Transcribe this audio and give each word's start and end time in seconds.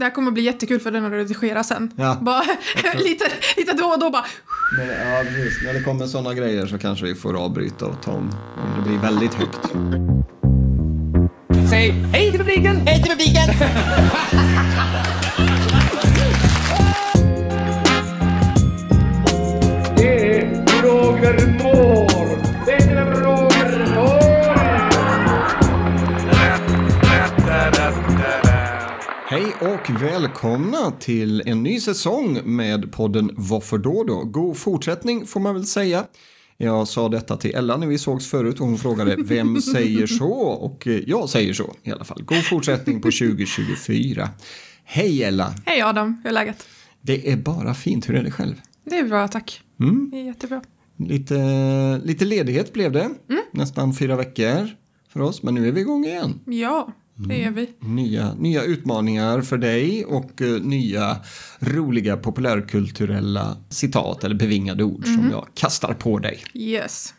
Det 0.00 0.04
här 0.04 0.10
kommer 0.10 0.30
bli 0.30 0.42
jättekul 0.42 0.80
för 0.80 0.90
den 0.90 1.04
att 1.04 1.12
redigera 1.12 1.64
sen. 1.64 1.90
Ja. 1.96 2.18
Bara, 2.20 2.42
lite, 2.94 3.24
lite 3.56 3.72
då 3.72 3.84
och 3.84 3.98
då 3.98 4.10
bara... 4.10 4.24
Men, 4.76 4.88
ja, 4.88 5.22
precis. 5.24 5.62
När 5.64 5.74
det 5.74 5.82
kommer 5.82 6.06
sådana 6.06 6.34
grejer 6.34 6.66
så 6.66 6.78
kanske 6.78 7.06
vi 7.06 7.14
får 7.14 7.44
avbryta 7.44 7.86
och 7.86 8.02
ta 8.02 8.10
om, 8.10 8.30
om 8.56 8.82
det 8.82 8.88
blir 8.88 8.98
väldigt 8.98 9.34
högt. 9.34 9.58
Säg 11.70 11.90
hej 11.90 12.30
till 12.30 12.40
publiken! 12.40 12.76
Hej 12.86 13.02
till 13.02 13.10
publiken! 13.10 13.48
Det 19.96 20.38
är 20.38 20.82
Roger 20.82 21.62
Moore. 21.62 22.09
Välkomna 30.00 30.90
till 30.90 31.42
en 31.46 31.62
ny 31.62 31.80
säsong 31.80 32.40
med 32.44 32.92
podden 32.92 33.30
Varför 33.36 33.78
då 33.78 34.04
då? 34.04 34.24
God 34.24 34.56
fortsättning 34.56 35.26
får 35.26 35.40
man 35.40 35.54
väl 35.54 35.66
säga. 35.66 36.06
Jag 36.56 36.88
sa 36.88 37.08
detta 37.08 37.36
till 37.36 37.54
Ella 37.54 37.76
när 37.76 37.86
vi 37.86 37.98
sågs 37.98 38.30
förut 38.30 38.60
och 38.60 38.66
hon 38.66 38.78
frågade 38.78 39.16
vem 39.16 39.60
säger 39.72 40.06
så? 40.06 40.32
Och 40.34 40.86
eh, 40.86 41.00
jag 41.06 41.28
säger 41.28 41.52
så 41.52 41.74
i 41.82 41.90
alla 41.90 42.04
fall. 42.04 42.22
God 42.22 42.44
fortsättning 42.44 43.00
på 43.00 43.06
2024. 43.06 44.28
Hej 44.84 45.22
Ella! 45.22 45.54
Hej 45.66 45.82
Adam, 45.82 46.20
hur 46.22 46.30
är 46.30 46.34
läget? 46.34 46.66
Det 47.00 47.32
är 47.32 47.36
bara 47.36 47.74
fint. 47.74 48.08
Hur 48.08 48.14
är 48.14 48.22
det 48.22 48.30
själv? 48.30 48.54
Det 48.84 48.98
är 48.98 49.04
bra, 49.04 49.28
tack. 49.28 49.60
Mm. 49.80 50.10
Det 50.12 50.18
är 50.20 50.24
jättebra. 50.24 50.62
Lite, 50.96 52.00
lite 52.04 52.24
ledighet 52.24 52.72
blev 52.72 52.92
det. 52.92 53.10
Nästan 53.52 53.94
fyra 53.94 54.16
veckor 54.16 54.68
för 55.08 55.20
oss. 55.20 55.42
Men 55.42 55.54
nu 55.54 55.68
är 55.68 55.72
vi 55.72 55.80
igång 55.80 56.04
igen. 56.04 56.40
Ja, 56.44 56.92
det 57.28 57.44
är 57.44 57.50
vi. 57.50 57.70
Nya, 57.80 58.34
nya 58.34 58.62
utmaningar 58.62 59.40
för 59.42 59.58
dig 59.58 60.04
och 60.04 60.42
eh, 60.42 60.62
nya 60.62 61.16
roliga 61.58 62.16
populärkulturella 62.16 63.56
citat 63.68 64.24
eller 64.24 64.34
bevingade 64.34 64.84
ord 64.84 65.04
som 65.04 65.30
jag 65.30 65.46
kastar 65.54 65.94
på 65.94 66.18
dig. 66.18 66.44
Yes. 66.54 67.14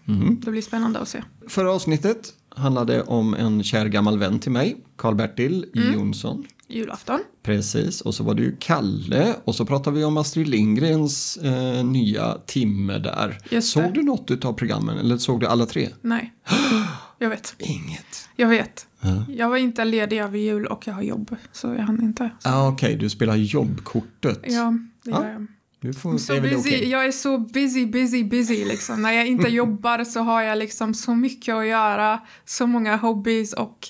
Det 0.46 0.52
blir 0.52 0.62
spännande 0.62 1.00
att 1.00 1.08
se. 1.08 1.24
Förra 1.48 1.72
avsnittet 1.72 2.34
handlade 2.56 3.02
om 3.04 3.34
en 3.34 3.64
kär 3.64 3.86
gammal 3.86 4.18
vän 4.20 4.40
till 4.40 4.52
mig, 4.52 4.78
Karl-Bertil 4.98 5.66
Jonsson. 5.74 6.46
Julafton. 6.68 7.20
Precis, 7.44 8.02
och 8.02 8.16
så 8.16 8.24
var 8.24 8.34
det 8.34 8.42
ju 8.42 8.56
Kalle 8.60 9.36
och 9.44 9.56
så 9.56 9.66
pratade 9.66 9.98
vi 9.98 10.04
om 10.04 10.18
Astrid 10.18 10.48
Lindgrens 10.48 11.38
eh, 11.38 11.86
nya 11.86 12.38
timme 12.46 12.98
där. 12.98 13.38
Just 13.50 13.72
såg 13.72 13.84
det. 13.84 13.92
du 13.92 14.04
något 14.04 14.46
av 14.46 14.54
programmen 14.54 14.98
eller 14.98 15.18
såg 15.18 15.40
du 15.40 15.48
alla 15.48 15.66
tre? 15.66 15.90
Nej. 16.02 16.34
Jag 17.22 17.30
vet. 17.30 17.56
Inget. 17.58 18.30
Jag 18.36 18.48
vet. 18.48 18.88
Jag 19.28 19.50
var 19.50 19.58
inte 19.58 19.86
ledig 19.86 20.18
över 20.20 20.38
jul 20.38 20.66
och 20.66 20.88
jag 20.88 20.94
har 20.94 21.02
jobb. 21.02 21.36
Så 21.52 21.68
jag 21.68 21.84
hann 21.84 22.02
inte. 22.04 22.30
Ah, 22.44 22.68
Okej, 22.68 22.96
du 22.96 23.10
spelar 23.10 23.36
jobbkortet. 23.36 24.40
Ja, 24.44 24.74
det 25.04 25.12
Ja. 25.12 25.24
gör 25.24 25.32
jag. 25.32 25.48
Du 25.80 25.94
får, 25.94 26.18
Så 26.18 26.42
busy, 26.42 26.56
okej. 26.56 26.90
Jag 26.90 27.06
är 27.06 27.12
så 27.12 27.38
busy, 27.38 27.86
busy, 27.86 28.24
busy 28.24 28.66
liksom. 28.66 29.02
När 29.02 29.12
jag 29.12 29.28
inte 29.28 29.48
jobbar 29.50 30.04
så 30.04 30.20
har 30.20 30.42
jag 30.42 30.58
liksom 30.58 30.94
så 30.94 31.16
mycket 31.16 31.56
att 31.56 31.68
göra, 31.68 32.20
så 32.46 32.68
många 32.68 32.96
hobbies 32.96 33.54
och 33.54 33.88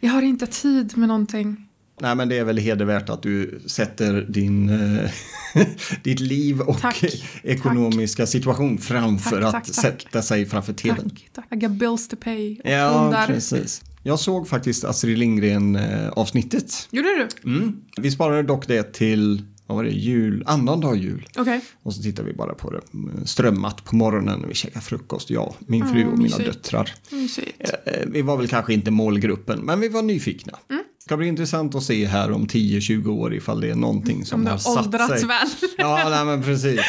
jag 0.00 0.10
har 0.12 0.22
inte 0.22 0.46
tid 0.46 0.96
med 0.98 1.08
någonting. 1.08 1.66
Nej, 2.00 2.14
men 2.14 2.28
det 2.28 2.38
är 2.38 2.44
väl 2.44 2.58
hedervärt 2.58 3.08
att 3.08 3.22
du 3.22 3.60
sätter 3.66 4.26
din, 4.28 4.68
eh, 4.68 5.10
ditt 6.02 6.20
liv 6.20 6.60
och 6.60 6.80
Tack. 6.80 7.04
ekonomiska 7.42 8.26
situation 8.26 8.78
framför 8.78 9.42
Tack, 9.42 9.44
att 9.46 9.52
tack, 9.52 9.64
tack. 9.66 9.74
sätta 10.02 10.22
sig 10.22 10.46
framför 10.46 10.72
tvn. 10.72 11.10
Tack, 11.10 11.30
tack. 11.32 11.46
I 11.52 11.56
got 11.56 11.70
bills 11.70 12.08
to 12.08 12.16
pay. 12.16 12.58
och 12.64 12.70
Ja, 12.70 12.98
hundar. 13.02 13.26
precis. 13.26 13.82
Jag 14.02 14.18
såg 14.18 14.48
faktiskt 14.48 14.84
Astrid 14.84 15.18
Lindgren-avsnittet. 15.18 16.88
Gjorde 16.90 17.08
du? 17.08 17.50
Mm. 17.50 17.76
Vi 17.96 18.10
sparade 18.10 18.42
dock 18.42 18.66
det 18.66 18.92
till, 18.92 19.42
vad 19.70 19.76
var 19.76 19.84
det, 19.84 19.90
jul, 19.90 20.42
annan 20.46 20.80
dag 20.80 20.96
jul. 20.96 21.28
Okej. 21.38 21.60
Och 21.82 21.94
så 21.94 22.02
tittade 22.02 22.28
vi 22.28 22.34
bara 22.34 22.54
på 22.54 22.70
det 22.70 22.80
mm, 22.94 23.26
strömmat 23.26 23.84
på 23.84 23.96
morgonen 23.96 24.40
när 24.40 24.48
vi 24.48 24.54
käkade 24.54 24.84
frukost, 24.84 25.30
jag, 25.30 25.54
min 25.58 25.86
fru 25.86 26.04
Ah, 26.04 26.06
och 26.08 26.18
mina 26.18 26.22
mysigt. 26.38 26.44
döttrar. 26.46 26.94
Mysigt. 27.10 27.70
Eh, 27.84 27.92
Vi 28.06 28.22
var 28.22 28.36
väl 28.36 28.48
kanske 28.48 28.74
inte 28.74 28.90
målgruppen, 28.90 29.60
men 29.60 29.80
vi 29.80 29.88
var 29.88 30.02
nyfikna. 30.02 30.52
Mm. 30.70 30.82
Det 30.98 31.04
ska 31.04 31.16
bli 31.16 31.26
intressant 31.26 31.74
att 31.74 31.82
se 31.82 32.06
här 32.06 32.30
om 32.32 32.46
10-20 32.46 33.08
år 33.08 33.34
ifall 33.34 33.60
det 33.60 33.70
är 33.70 33.74
någonting 33.74 34.24
som 34.24 34.40
Om 34.40 34.44
det 34.44 34.50
har 34.50 34.58
har 34.76 34.82
satt 35.08 35.18
sig. 35.18 35.28
väl. 35.28 35.48
Ja, 35.78 36.08
nej, 36.10 36.24
men 36.24 36.42
precis. 36.42 36.80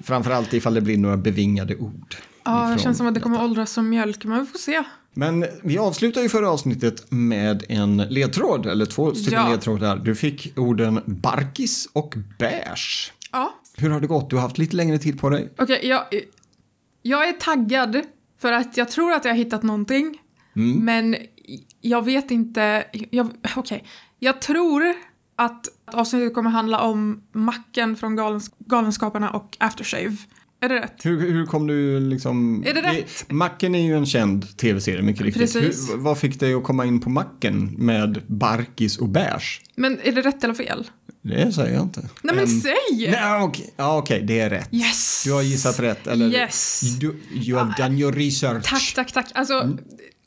Framförallt 0.00 0.54
ifall 0.54 0.74
det 0.74 0.80
blir 0.80 0.98
några 0.98 1.16
bevingade 1.16 1.76
ord. 1.76 2.14
Ja, 2.44 2.74
det 2.76 2.82
känns 2.82 2.98
som 2.98 3.06
att 3.06 3.14
det 3.14 3.20
kommer 3.20 3.36
detta. 3.36 3.44
åldras 3.44 3.70
som 3.72 3.88
mjölk, 3.88 4.24
men 4.24 4.40
vi 4.40 4.46
får 4.46 4.58
se. 4.58 4.82
Men 5.14 5.44
vi 5.62 5.78
avslutar 5.78 6.22
ju 6.22 6.28
förra 6.28 6.50
avsnittet 6.50 7.06
med 7.10 7.64
en 7.68 7.96
ledtråd, 7.96 8.66
eller 8.66 8.86
två 8.86 9.14
stycken 9.14 9.38
Ja. 9.44 9.50
ledtrådar. 9.50 9.96
Du 9.96 10.14
fick 10.14 10.58
orden 10.58 11.00
barkis 11.06 11.88
och 11.92 12.14
beige. 12.38 13.12
Ja, 13.32 13.54
Hur 13.76 13.90
har 13.90 14.00
det 14.00 14.06
gått? 14.06 14.30
Du 14.30 14.36
har 14.36 14.42
haft 14.42 14.58
lite 14.58 14.76
längre 14.76 14.98
tid 14.98 15.20
på 15.20 15.28
dig. 15.30 15.52
okej, 15.58 15.80
jag, 15.82 16.02
jag 17.02 17.28
är 17.28 17.32
taggad 17.32 18.00
för 18.40 18.52
att 18.52 18.76
jag 18.76 18.88
tror 18.90 19.12
att 19.12 19.24
jag 19.24 19.32
har 19.32 19.36
hittat 19.38 19.62
någonting. 19.62 20.18
Men 20.82 21.16
jag 21.80 22.04
vet 22.04 22.30
inte, 22.30 22.84
jag, 23.10 23.30
okej. 23.56 23.84
Jag 24.18 24.40
tror 24.42 24.94
att 25.36 25.68
avsnittet 25.84 26.34
kommer 26.34 26.50
handla 26.50 26.80
om 26.80 27.22
macken 27.32 27.96
från 27.96 28.16
galens, 28.16 28.50
Galenskaparna 28.58 29.30
och 29.30 29.56
Aftershave. 29.60 30.16
Är 30.62 30.68
det 30.68 30.74
rätt? 30.80 31.04
Hur, 31.04 31.20
hur 31.32 31.46
kom 31.46 31.66
du 31.66 32.00
liksom... 32.00 32.64
Är 32.66 32.74
det 32.74 32.82
rätt? 32.82 33.30
Macken 33.30 33.74
är 33.74 33.86
ju 33.86 33.94
en 33.96 34.06
känd 34.06 34.56
tv-serie, 34.56 35.02
mycket 35.02 35.22
riktigt. 35.22 35.52
Precis. 35.54 35.90
Hur, 35.90 35.96
vad 35.96 36.18
fick 36.18 36.40
dig 36.40 36.54
att 36.54 36.64
komma 36.64 36.84
in 36.86 37.00
på 37.00 37.10
Macken 37.10 37.74
med 37.78 38.22
barkis 38.26 38.98
och 38.98 39.08
beige? 39.08 39.60
Men 39.74 39.98
är 40.02 40.12
det 40.12 40.22
rätt 40.22 40.44
eller 40.44 40.54
fel? 40.54 40.90
Det 41.22 41.52
säger 41.52 41.74
jag 41.74 41.82
inte. 41.82 42.00
Nej 42.22 42.34
men 42.34 42.44
Em, 42.44 42.60
säg! 42.60 43.10
Nej, 43.10 43.42
okej, 43.42 43.74
ja, 43.76 43.98
okej, 43.98 44.22
det 44.22 44.40
är 44.40 44.50
rätt. 44.50 44.68
Yes! 44.74 45.22
Du 45.26 45.32
har 45.32 45.42
gissat 45.42 45.80
rätt, 45.80 46.06
eller? 46.06 46.28
Yes! 46.28 46.80
Du, 47.00 47.16
you 47.32 47.58
have 47.58 47.74
done 47.78 48.00
your 48.00 48.12
research. 48.12 48.64
Tack, 48.64 48.92
tack, 48.94 49.12
tack. 49.12 49.26
Alltså, 49.34 49.54
Mm. 49.60 49.78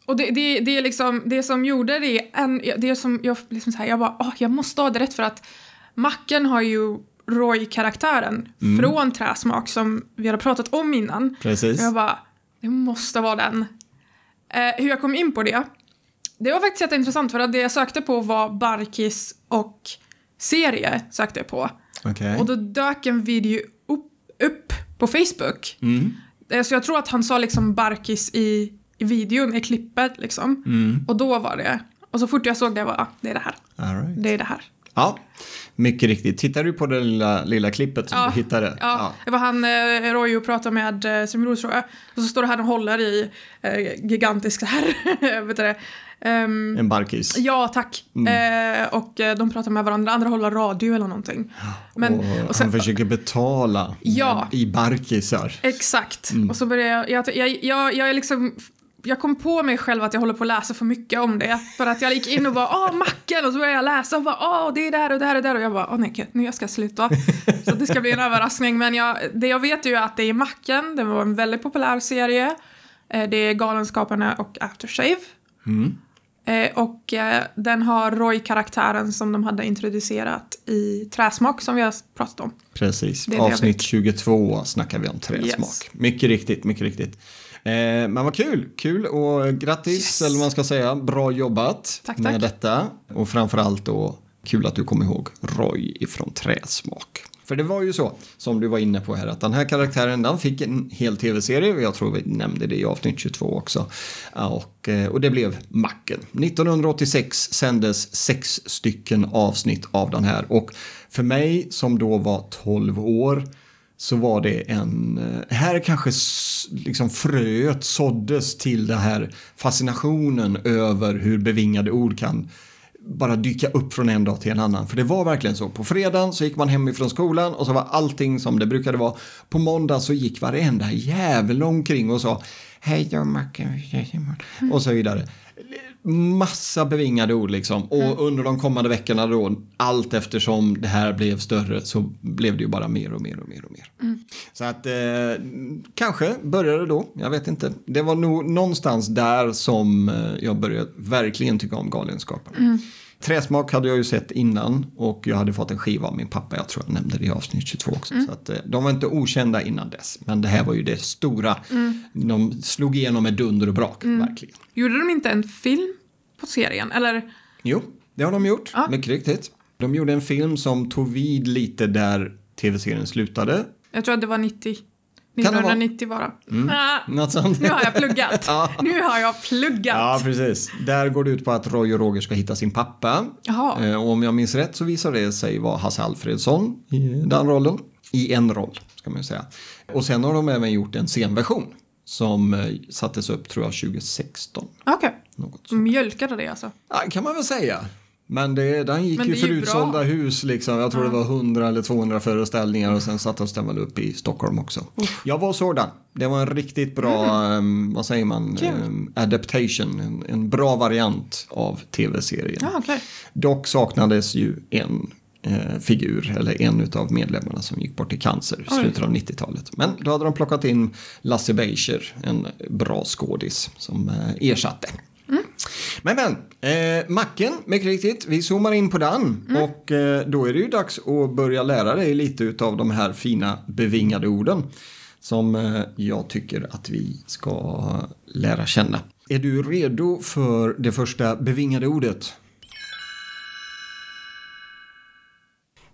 och 0.06 0.18
det, 0.18 0.32
det, 0.32 0.60
det 0.60 0.78
är 0.78 0.82
liksom, 0.82 1.22
det 1.26 1.44
som 1.44 1.66
gjorde 1.66 2.00
det, 2.00 2.22
en, 2.34 2.62
det 2.78 2.96
som 2.96 3.20
jag 3.24 3.38
liksom 3.50 3.72
så 3.72 3.78
här, 3.78 3.86
jag 3.86 4.00
bara, 4.00 4.16
åh, 4.20 4.34
jag 4.38 4.52
måste 4.52 4.82
ha 4.82 4.90
det 4.90 5.00
rätt 5.00 5.14
för 5.14 5.24
att 5.24 5.44
Macken 5.96 6.46
har 6.46 6.62
ju 6.62 6.98
Roy-karaktären 7.28 8.50
Mm. 8.62 8.80
från 8.80 9.12
Träsmak 9.12 9.68
som 9.70 10.06
vi 10.16 10.28
hade 10.28 10.38
pratat 10.38 10.74
om 10.74 10.94
innan. 10.94 11.36
Precis. 11.42 11.80
Och 11.80 11.86
jag 11.86 11.94
bara, 11.94 12.20
det 12.62 12.70
måste 12.70 13.22
vara 13.22 13.36
den. 13.36 13.66
Eh, 14.50 14.62
hur 14.78 14.90
jag 14.90 15.02
kom 15.02 15.16
in 15.16 15.32
på 15.32 15.44
det, 15.44 15.64
det 16.38 16.52
var 16.52 16.60
faktiskt 16.60 16.82
jätteintressant 16.82 17.32
för 17.32 17.40
att 17.40 17.52
det 17.52 17.58
jag 17.58 17.72
sökte 17.72 18.02
på 18.02 18.22
var 18.22 18.50
Barkis 18.50 19.36
och 19.48 19.82
serie 20.38 21.02
sökte 21.12 21.40
jag 21.40 21.48
på. 21.48 21.70
Okej. 22.04 22.36
Och 22.40 22.46
då 22.46 22.56
dök 22.56 23.06
en 23.06 23.24
video 23.24 23.60
upp, 23.88 24.12
upp 24.44 24.74
på 24.98 25.08
Facebook. 25.08 25.78
Mm. 25.82 26.14
Eh, 26.50 26.64
Så 26.64 26.74
jag 26.74 26.84
tror 26.84 26.98
att 27.00 27.08
han 27.08 27.24
sa 27.24 27.38
liksom 27.38 27.74
Barkis 27.74 28.30
i, 28.34 28.74
i 28.98 29.04
videon, 29.06 29.56
i 29.56 29.62
klippet 29.62 30.14
liksom. 30.18 30.64
Mm. 30.66 31.06
Och 31.08 31.16
då 31.18 31.40
var 31.40 31.58
det. 31.58 31.80
Och 32.12 32.20
så 32.20 32.28
fort 32.28 32.46
jag 32.46 32.58
såg 32.58 32.76
det 32.76 32.84
var 32.84 33.08
det 33.22 33.30
är 33.30 33.34
det 33.34 33.40
här. 33.40 33.56
All 33.76 33.96
right. 34.02 34.24
Det 34.24 34.30
är 34.34 34.38
det 34.38 34.44
här. 34.44 34.62
Ja, 34.94 35.20
mycket 35.76 36.10
riktigt. 36.10 36.38
Tittar 36.38 36.64
du 36.64 36.74
på 36.74 36.86
det 36.86 37.00
lilla, 37.00 37.44
lilla 37.44 37.72
klippet 37.72 38.10
som 38.10 38.18
Ja, 38.20 38.26
du 38.26 38.42
hittade? 38.42 38.78
Ja, 38.82 39.14
det 39.26 39.32
var 39.32 39.40
han, 39.40 39.64
eh, 39.64 40.14
Roy, 40.14 40.36
och 40.38 40.46
pratade 40.46 40.74
med 40.76 41.06
eh, 41.06 41.40
bror 41.42 41.56
tror 41.56 41.74
jag. 41.74 41.84
Och 42.16 42.22
så 42.22 42.28
står 42.28 42.42
det 42.42 42.48
här 42.48 42.60
och 42.60 42.66
håller 42.66 43.00
i 43.00 43.30
eh, 43.62 44.06
gigantisk 44.10 44.60
så 44.60 44.66
här. 44.66 44.84
vet 45.46 45.58
du 45.58 45.64
det? 45.64 45.76
Ehm, 46.22 46.78
En 46.78 46.90
barkis. 46.90 47.38
ja, 47.38 47.68
tack. 47.68 48.04
Eh, 48.28 48.88
och 48.94 49.20
eh, 49.20 49.36
de 49.38 49.50
pratar 49.50 49.72
med 49.72 49.84
varandra, 49.86 50.12
andra 50.12 50.30
håller 50.30 50.52
radio 50.52 50.96
eller 50.96 51.08
någonting. 51.08 51.54
Men, 51.96 52.14
och, 52.14 52.50
och 52.50 52.56
sen, 52.56 52.70
han 52.72 52.80
försöker 52.80 53.06
betala 53.06 53.96
Ja. 54.02 54.48
i 54.52 54.66
barkisar. 54.66 55.54
Exakt. 55.62 56.32
Mm. 56.32 56.50
Och 56.50 56.56
så 56.56 56.66
började 56.66 56.90
jag, 56.90 57.10
jag, 57.28 57.36
jag, 57.38 57.64
jag, 57.64 57.94
jag 57.96 58.10
är 58.10 58.14
liksom, 58.14 58.56
jag 59.06 59.20
kom 59.20 59.36
på 59.36 59.64
mig 59.64 59.78
själv 59.78 60.04
att 60.04 60.14
jag 60.14 60.20
håller 60.22 60.34
på 60.34 60.44
att 60.44 60.48
läsa 60.48 60.74
för 60.74 60.86
mycket 60.86 61.20
om 61.20 61.40
det. 61.40 61.60
För 61.78 61.86
att 61.88 62.02
jag 62.02 62.14
gick 62.14 62.28
in 62.28 62.46
och 62.46 62.54
bara 62.54 62.68
åh 62.72 62.94
macken 62.96 63.46
och 63.46 63.54
så 63.54 63.60
började 63.60 63.76
jag 63.76 63.86
läsa 63.86 64.18
och 64.18 64.24
bara 64.24 64.38
åh 64.42 64.74
det 64.74 64.88
är 64.88 64.92
där 64.92 65.12
och 65.12 65.20
där 65.20 65.36
och 65.36 65.42
där 65.44 65.56
och 65.56 65.62
jag 65.62 65.74
bara 65.74 65.88
åh 65.92 65.98
nej 65.98 66.10
gud, 66.10 66.28
nu 66.32 66.44
jag 66.44 66.54
ska 66.54 66.68
sluta. 66.68 67.10
så 67.66 67.76
det 67.76 67.88
ska 67.88 68.02
bli 68.02 68.12
en 68.12 68.20
överraskning 68.20 68.78
men 68.78 68.94
jag, 68.94 69.18
det 69.34 69.48
jag 69.48 69.60
vet 69.60 69.86
ju 69.86 69.94
är 69.96 70.02
att 70.02 70.18
det 70.18 70.24
är 70.24 70.34
macken, 70.34 70.96
det 70.96 71.04
var 71.04 71.22
en 71.22 71.36
väldigt 71.36 71.64
populär 71.64 72.00
serie. 72.00 72.56
Eh, 73.10 73.30
Det 73.30 73.38
är 73.38 73.54
Galenskaparna 73.54 74.34
och 74.34 74.58
Aftershave. 74.62 75.18
Mm. 75.66 75.98
Eh, 76.48 76.78
Och 76.78 77.14
eh, 77.14 77.44
den 77.56 77.82
har 77.82 78.12
Roy-karaktären 78.12 79.14
som 79.14 79.32
de 79.32 79.44
hade 79.44 79.66
introducerat 79.66 80.56
i 80.66 81.06
Träsmak 81.06 81.62
som 81.62 81.76
vi 81.76 81.82
har 81.82 81.94
pratat 82.16 82.40
om. 82.40 82.54
Precis. 82.74 83.28
Avsnitt 83.40 83.76
vet. 83.76 83.82
22 83.82 84.64
snackar 84.66 85.00
vi 85.00 85.08
om 85.08 85.20
träsmak. 85.20 85.46
Yes. 85.60 85.82
Mycket 85.92 86.30
riktigt, 86.30 86.64
mycket 86.64 86.82
riktigt. 86.84 87.20
Eh, 87.66 87.72
men 88.08 88.16
vad 88.26 88.34
kul, 88.36 88.70
kul 88.78 89.06
och 89.06 89.54
grattis, 89.54 89.94
Yes. 89.94 90.22
eller 90.22 90.32
vad 90.36 90.40
man 90.40 90.52
ska 90.52 90.64
säga. 90.64 90.96
Bra 90.96 91.32
jobbat 91.32 92.02
Tack, 92.06 92.18
med 92.18 92.34
tack. 92.34 92.42
detta. 92.42 92.88
Och 93.14 93.30
framförallt 93.30 93.86
då 93.86 94.16
kul 94.46 94.66
att 94.66 94.76
du 94.76 94.84
kom 94.84 95.04
ihåg 95.04 95.28
Roy 95.42 95.98
ifrån 96.00 96.34
Träsmak. 96.34 97.20
För 97.46 97.56
det 97.56 97.64
var 97.64 97.82
ju 97.82 97.94
så, 97.94 98.12
som 98.38 98.60
du 98.60 98.68
var 98.68 98.78
inne 98.80 99.02
på 99.02 99.16
här, 99.16 99.28
att 99.28 99.42
den 99.42 99.54
här 99.54 99.70
karaktären 99.70 100.22
den 100.22 100.38
fick 100.38 100.62
en 100.62 100.90
hel 100.94 101.18
tv-serie, 101.18 101.74
och 101.74 101.82
jag 101.82 101.94
tror 101.94 102.12
vi 102.12 102.22
nämnde 102.26 102.68
det 102.68 102.76
i 102.76 102.86
avsnitt 102.86 103.20
22 103.20 103.58
också. 103.58 103.86
Och, 104.34 104.90
eh, 104.90 105.08
och 105.08 105.22
det 105.22 105.30
blev 105.30 105.58
Macken. 105.70 106.20
1986 106.32 107.54
sändes 107.54 108.16
sex 108.16 108.62
stycken 108.66 109.26
avsnitt 109.32 109.88
av 109.92 110.10
den 110.10 110.24
här 110.24 110.46
och 110.50 110.72
för 111.10 111.24
mig 111.24 111.68
som 111.72 112.00
då 112.00 112.18
var 112.18 112.46
12 112.64 113.00
år 113.00 113.44
så 113.98 114.16
var 114.16 114.42
det 114.42 114.72
en, 114.72 115.18
eh, 115.18 115.56
här 115.56 115.80
kanske 115.80 116.12
liksom 116.72 117.10
fröet 117.10 117.84
såddes 117.84 118.58
till 118.58 118.88
den 118.88 118.98
här 118.98 119.32
fascinationen 119.56 120.58
över 120.64 121.14
hur 121.14 121.38
bevingade 121.38 121.92
ord 121.92 122.18
kan 122.18 122.50
bara 123.08 123.36
dyka 123.36 123.68
upp 123.68 123.94
från 123.94 124.10
en 124.10 124.24
dag 124.24 124.42
till 124.42 124.52
en 124.52 124.60
annan. 124.60 124.88
För 124.88 124.96
det 124.96 125.04
var 125.04 125.26
verkligen 125.26 125.56
så. 125.56 125.70
På 125.70 125.84
fredagen 125.84 126.34
så 126.34 126.44
gick 126.44 126.56
man 126.56 126.70
hem 126.70 126.88
ifrån 126.88 127.10
skolan 127.10 127.54
och 127.54 127.66
så 127.66 127.74
var 127.74 127.88
allting 127.92 128.40
som 128.40 128.60
det 128.60 128.66
brukade 128.66 128.98
vara. 128.98 129.14
På 129.50 129.60
måndag 129.60 130.00
så 130.00 130.14
gick 130.14 130.42
varenda 130.42 130.92
jävel 130.92 131.64
omkring 131.64 132.12
och 132.12 132.22
sa 132.22 132.42
Hej 132.80 133.08
då 133.12 133.24
Macke, 133.24 133.68
vi 133.76 134.00
ses 134.00 134.14
imorgon." 134.14 134.72
och 134.72 134.82
så 134.82 134.92
vidare. 134.92 135.28
Massa 136.38 136.86
bevingade 136.86 137.34
ord 137.34 137.52
liksom. 137.52 137.84
Och 137.84 138.28
under 138.28 138.44
de 138.44 138.60
kommande 138.60 138.90
veckorna 138.90 139.28
då, 139.28 139.56
allt 139.78 140.14
eftersom 140.14 140.82
det 140.82 140.88
här 140.88 141.14
blev 141.14 141.38
större 141.40 141.82
så 141.82 142.12
blev 142.22 142.58
det 142.58 142.64
ju 142.64 142.70
bara 142.70 142.88
mer 142.88 143.14
och 143.14 143.22
mer 143.22 143.40
och 143.40 143.50
mer 143.50 143.66
och 143.66 143.72
mer. 143.72 144.18
Så 144.54 144.64
att 144.64 144.86
eh, 144.86 144.92
kanske 145.96 146.36
började 146.44 146.86
då, 146.86 147.08
jag 147.14 147.30
vet 147.30 147.48
inte. 147.48 147.74
Det 147.86 148.02
var 148.02 148.16
nog 148.16 148.50
någonstans 148.50 149.08
där 149.08 149.52
som 149.52 150.10
eh, 150.10 150.16
jag 150.46 150.56
började 150.56 150.90
verkligen 150.96 151.60
tycka 151.60 151.76
om 151.76 151.90
Galenskaparna. 151.90 152.80
Träsmak 153.20 153.72
hade 153.72 153.88
jag 153.88 153.98
ju 153.98 154.04
sett 154.04 154.32
innan 154.32 154.86
och 154.98 155.28
jag 155.28 155.36
hade 155.36 155.54
fått 155.54 155.72
en 155.72 155.78
skiva 155.78 156.08
av 156.08 156.18
min 156.18 156.28
pappa. 156.28 156.56
Jag 156.56 156.68
tror 156.70 156.86
jag 156.88 156.94
nämnde 156.94 157.18
det 157.18 157.26
i 157.26 157.30
avsnitt 157.30 157.68
22 157.68 157.92
också. 157.92 158.14
Så 158.28 158.32
att, 158.32 158.50
eh, 158.50 158.56
de 158.66 158.84
var 158.84 158.92
inte 158.92 159.06
okända 159.08 159.62
innan 159.62 159.90
dess. 159.90 160.20
Men 160.26 160.42
det 160.42 160.48
här 160.48 160.64
var 160.64 160.74
ju 160.74 160.84
det 160.84 161.02
stora. 161.02 161.56
De 162.14 162.62
slog 162.62 162.96
igenom 162.96 163.24
med 163.24 163.34
dunder 163.34 163.68
och 163.68 163.74
brak, 163.74 164.04
verkligen. 164.06 164.56
Gjorde 164.74 165.00
de 165.00 165.10
inte 165.10 165.30
en 165.30 165.44
film 165.44 165.94
på 166.38 166.46
serien? 166.48 166.92
Eller? 166.92 167.22
Jo, 167.64 167.82
det 168.16 168.24
har 168.24 168.32
de 168.32 168.46
gjort. 168.46 168.72
Ja. 168.74 168.88
Mycket 168.90 169.08
riktigt. 169.08 169.52
De 169.78 169.96
gjorde 169.96 170.14
en 170.14 170.22
film 170.22 170.58
som 170.58 170.90
tog 170.90 171.12
vid 171.12 171.48
lite 171.48 171.88
där 171.88 172.32
tv-serien 172.62 173.08
slutade. 173.08 173.66
Jag 173.92 174.06
tror 174.06 174.16
att 174.16 174.22
det 174.22 174.28
var 174.28 174.38
90. 174.38 174.76
det 175.36 175.42
vara? 175.44 175.50
1990 175.50 176.08
bara. 176.08 176.32
Ah, 176.72 177.00
Något 177.12 177.32
sånt. 177.32 177.60
nu 177.62 177.70
har 177.70 177.82
jag 177.84 177.96
pluggat. 177.96 178.44
Ja. 178.48 178.70
Nu 178.82 179.02
har 179.02 179.20
jag 179.20 179.42
pluggat. 179.44 179.96
Ja, 179.98 180.20
precis. 180.24 180.72
Där 180.86 181.10
går 181.10 181.24
det 181.24 181.30
ut 181.32 181.46
på 181.46 181.52
att 181.52 181.68
Roy 181.68 181.94
och 181.94 182.00
Roger 182.00 182.22
ska 182.22 182.36
hitta 182.36 182.56
sin 182.56 182.72
pappa. 182.72 183.26
Jaha. 183.44 183.86
Eh, 183.86 184.04
Och 184.04 184.10
om 184.10 184.24
jag 184.24 184.34
minns 184.34 184.56
rätt 184.56 184.76
så 184.76 184.84
visar 184.86 185.12
det 185.12 185.32
sig 185.34 185.60
vara 185.60 185.78
Hasse 185.78 186.02
Alfredsson 186.04 186.76
i 186.92 187.00
den 187.26 187.48
rollen. 187.48 187.78
I 188.12 188.34
en 188.34 188.54
roll, 188.54 188.80
ska 188.96 189.10
man 189.10 189.20
ju 189.20 189.24
säga. 189.24 189.46
Och 189.94 190.06
sen 190.06 190.24
har 190.24 190.34
de 190.34 190.50
även 190.50 190.72
gjort 190.72 190.96
en 190.96 191.08
scenversion 191.08 191.64
som 192.06 192.54
eh, 192.54 192.66
sattes 192.90 193.30
upp, 193.30 193.50
tror 193.50 193.66
jag, 193.66 193.74
2016. 193.74 194.68
Okej. 194.86 195.16
Så. 195.66 195.76
Mjölkade 195.76 196.36
det 196.36 196.48
alltså? 196.48 196.72
Ja, 196.90 197.02
kan 197.10 197.24
man 197.24 197.36
väl 197.36 197.44
säga. 197.44 197.86
Men 198.28 198.56
det, 198.56 198.84
den 198.84 199.08
gick 199.08 199.18
Men 199.18 199.28
ju 199.28 199.36
för 199.36 199.48
utsålda 199.48 200.02
hus 200.04 200.44
liksom. 200.44 200.78
Jag 200.78 200.92
tror 200.92 201.04
det 201.04 201.10
var 201.10 201.22
100 201.22 201.68
eller 201.68 201.82
200 201.82 202.20
föreställningar 202.20 202.94
och 202.94 203.04
sen 203.04 203.20
sattes 203.20 203.54
den 203.54 203.68
väl 203.68 203.78
upp 203.78 204.00
i 204.00 204.14
Stockholm 204.14 204.60
också. 204.60 204.86
Jag 205.24 205.38
var 205.40 205.54
sådan. 205.54 205.90
Det 206.14 206.28
var 206.28 206.42
en 206.42 206.48
riktigt 206.50 206.96
bra, 206.96 207.44
em, 207.54 207.94
vad 207.94 208.06
säger 208.06 208.26
man, 208.26 208.44
Mm. 208.44 208.56
Kul. 208.58 208.68
em, 208.68 209.14
adaptation. 209.16 210.00
En, 210.00 210.24
en 210.30 210.50
bra 210.50 210.76
variant 210.76 211.48
av 211.50 211.80
tv-serien. 211.92 212.60
Ja, 212.62 212.72
okej. 212.76 213.02
Dock 213.34 213.68
saknades 213.68 214.36
ju 214.36 214.56
en 214.70 215.12
eh, 215.46 215.80
figur, 215.80 216.36
eller 216.38 216.62
en 216.62 216.90
av 216.94 217.14
medlemmarna 217.14 217.62
som 217.62 217.82
gick 217.82 217.96
bort 217.96 218.14
i 218.14 218.18
cancer 218.18 218.66
i 218.68 218.74
slutet 218.82 219.04
av 219.04 219.14
90-talet. 219.14 219.78
Men 219.78 219.90
då 220.02 220.12
hade 220.12 220.24
de 220.24 220.34
plockat 220.34 220.66
in 220.66 220.94
Lasse 221.22 221.54
Beischer, 221.54 222.16
en 222.24 222.48
bra 222.70 223.04
skådis, 223.06 223.70
som 223.78 224.10
eh, 224.10 224.50
ersatte. 224.52 224.88
Men 226.02 226.16
men, 226.16 226.36
eh, 226.72 227.10
macken, 227.10 227.54
mycket 227.66 227.88
riktigt, 227.88 228.26
vi 228.28 228.42
zoomar 228.42 228.72
in 228.72 228.90
på 228.90 228.98
den 228.98 229.48
och 229.64 229.92
eh, 229.92 230.28
då 230.28 230.46
är 230.46 230.54
det 230.54 230.60
ju 230.60 230.68
dags 230.68 231.00
att 231.00 231.36
börja 231.36 231.64
lära 231.64 231.96
dig 231.96 232.14
lite 232.14 232.66
av 232.66 232.78
de 232.78 232.92
här 232.92 233.14
fina 233.14 233.58
bevingade 233.68 234.28
orden 234.28 234.64
som 235.20 235.56
eh, 235.56 235.82
jag 235.96 236.28
tycker 236.28 236.68
att 236.72 236.90
vi 236.90 237.24
ska 237.26 237.86
lära 238.26 238.66
känna. 238.66 239.00
Är 239.30 239.40
du 239.40 239.64
redo 239.64 240.22
för 240.22 240.76
det 240.80 240.92
första 240.92 241.36
bevingade 241.36 241.88
ordet? 241.88 242.34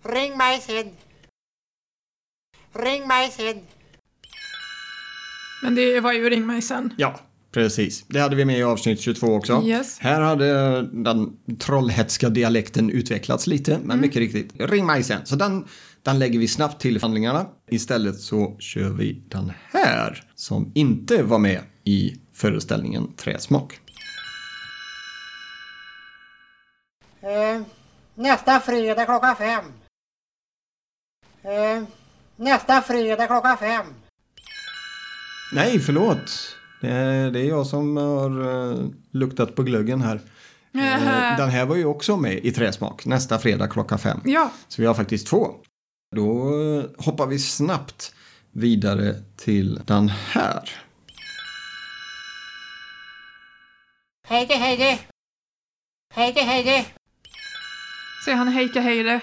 Ring 0.04 0.36
mig 0.36 0.60
sen. 0.60 0.90
Ring 2.72 3.06
mig 3.06 3.30
sen. 3.30 3.60
Men 5.62 5.74
det 5.74 6.00
var 6.00 6.12
ju 6.12 6.30
Ring 6.30 6.46
mig 6.46 6.62
sen. 6.62 6.94
Ja, 6.98 7.20
precis. 7.52 8.04
Det 8.08 8.20
hade 8.20 8.36
vi 8.36 8.44
med 8.44 8.58
i 8.58 8.62
avsnitt 8.62 9.00
22 9.00 9.26
också. 9.34 9.62
Yes. 9.64 9.98
Här 9.98 10.20
hade 10.20 10.82
den 10.82 11.36
trollhätska 11.58 12.28
dialekten 12.28 12.90
utvecklats 12.90 13.46
lite, 13.46 13.78
men 13.84 14.00
mycket 14.00 14.16
riktigt. 14.16 14.52
Ring 14.58 14.86
mig 14.86 15.02
sen. 15.02 15.26
Så 15.26 15.36
den, 15.36 15.66
den 16.02 16.18
lägger 16.18 16.38
vi 16.38 16.48
snabbt 16.48 16.82
till 16.82 17.02
handlingarna. 17.02 17.46
Istället 17.70 18.20
så 18.20 18.56
kör 18.58 18.90
vi 18.90 19.22
den 19.28 19.52
här 19.72 20.24
som 20.34 20.72
inte 20.74 21.22
var 21.22 21.38
med 21.38 21.60
i 21.84 22.16
föreställningen 22.32 23.12
Träsmak. 23.16 23.78
Eh, 27.20 27.62
nästa 28.14 28.60
fredag 28.60 29.04
klockan 29.04 29.36
fem. 29.36 29.64
Eh, 31.44 31.82
nästa 32.36 32.82
fredag 32.82 33.26
klockan 33.26 33.58
fem. 33.58 33.86
Nej, 35.52 35.80
förlåt. 35.80 36.56
Det 36.80 36.88
är, 36.88 37.30
det 37.30 37.40
är 37.40 37.48
jag 37.48 37.66
som 37.66 37.96
har 37.96 38.40
uh, 38.40 38.88
luktat 39.10 39.54
på 39.54 39.62
glöggen 39.62 40.02
här. 40.02 40.20
Eh, 40.74 41.36
den 41.36 41.48
här 41.48 41.66
var 41.66 41.76
ju 41.76 41.84
också 41.84 42.16
med 42.16 42.44
i 42.44 42.52
Träsmak 42.52 43.06
nästa 43.06 43.38
fredag 43.38 43.68
klockan 43.68 43.98
fem. 43.98 44.20
Ja. 44.24 44.50
Så 44.68 44.82
vi 44.82 44.86
har 44.86 44.94
faktiskt 44.94 45.26
två. 45.26 45.54
Då 46.16 46.48
eh, 46.78 47.04
hoppar 47.04 47.26
vi 47.26 47.38
snabbt 47.38 48.14
vidare 48.52 49.14
till 49.36 49.80
den 49.84 50.08
här. 50.08 50.70
Hej 54.28 54.46
det, 54.48 54.54
hej 56.42 56.64
det. 56.64 56.86
Säger 58.24 58.38
han 58.38 58.48
hejka 58.48 58.80
hejre? 58.80 59.20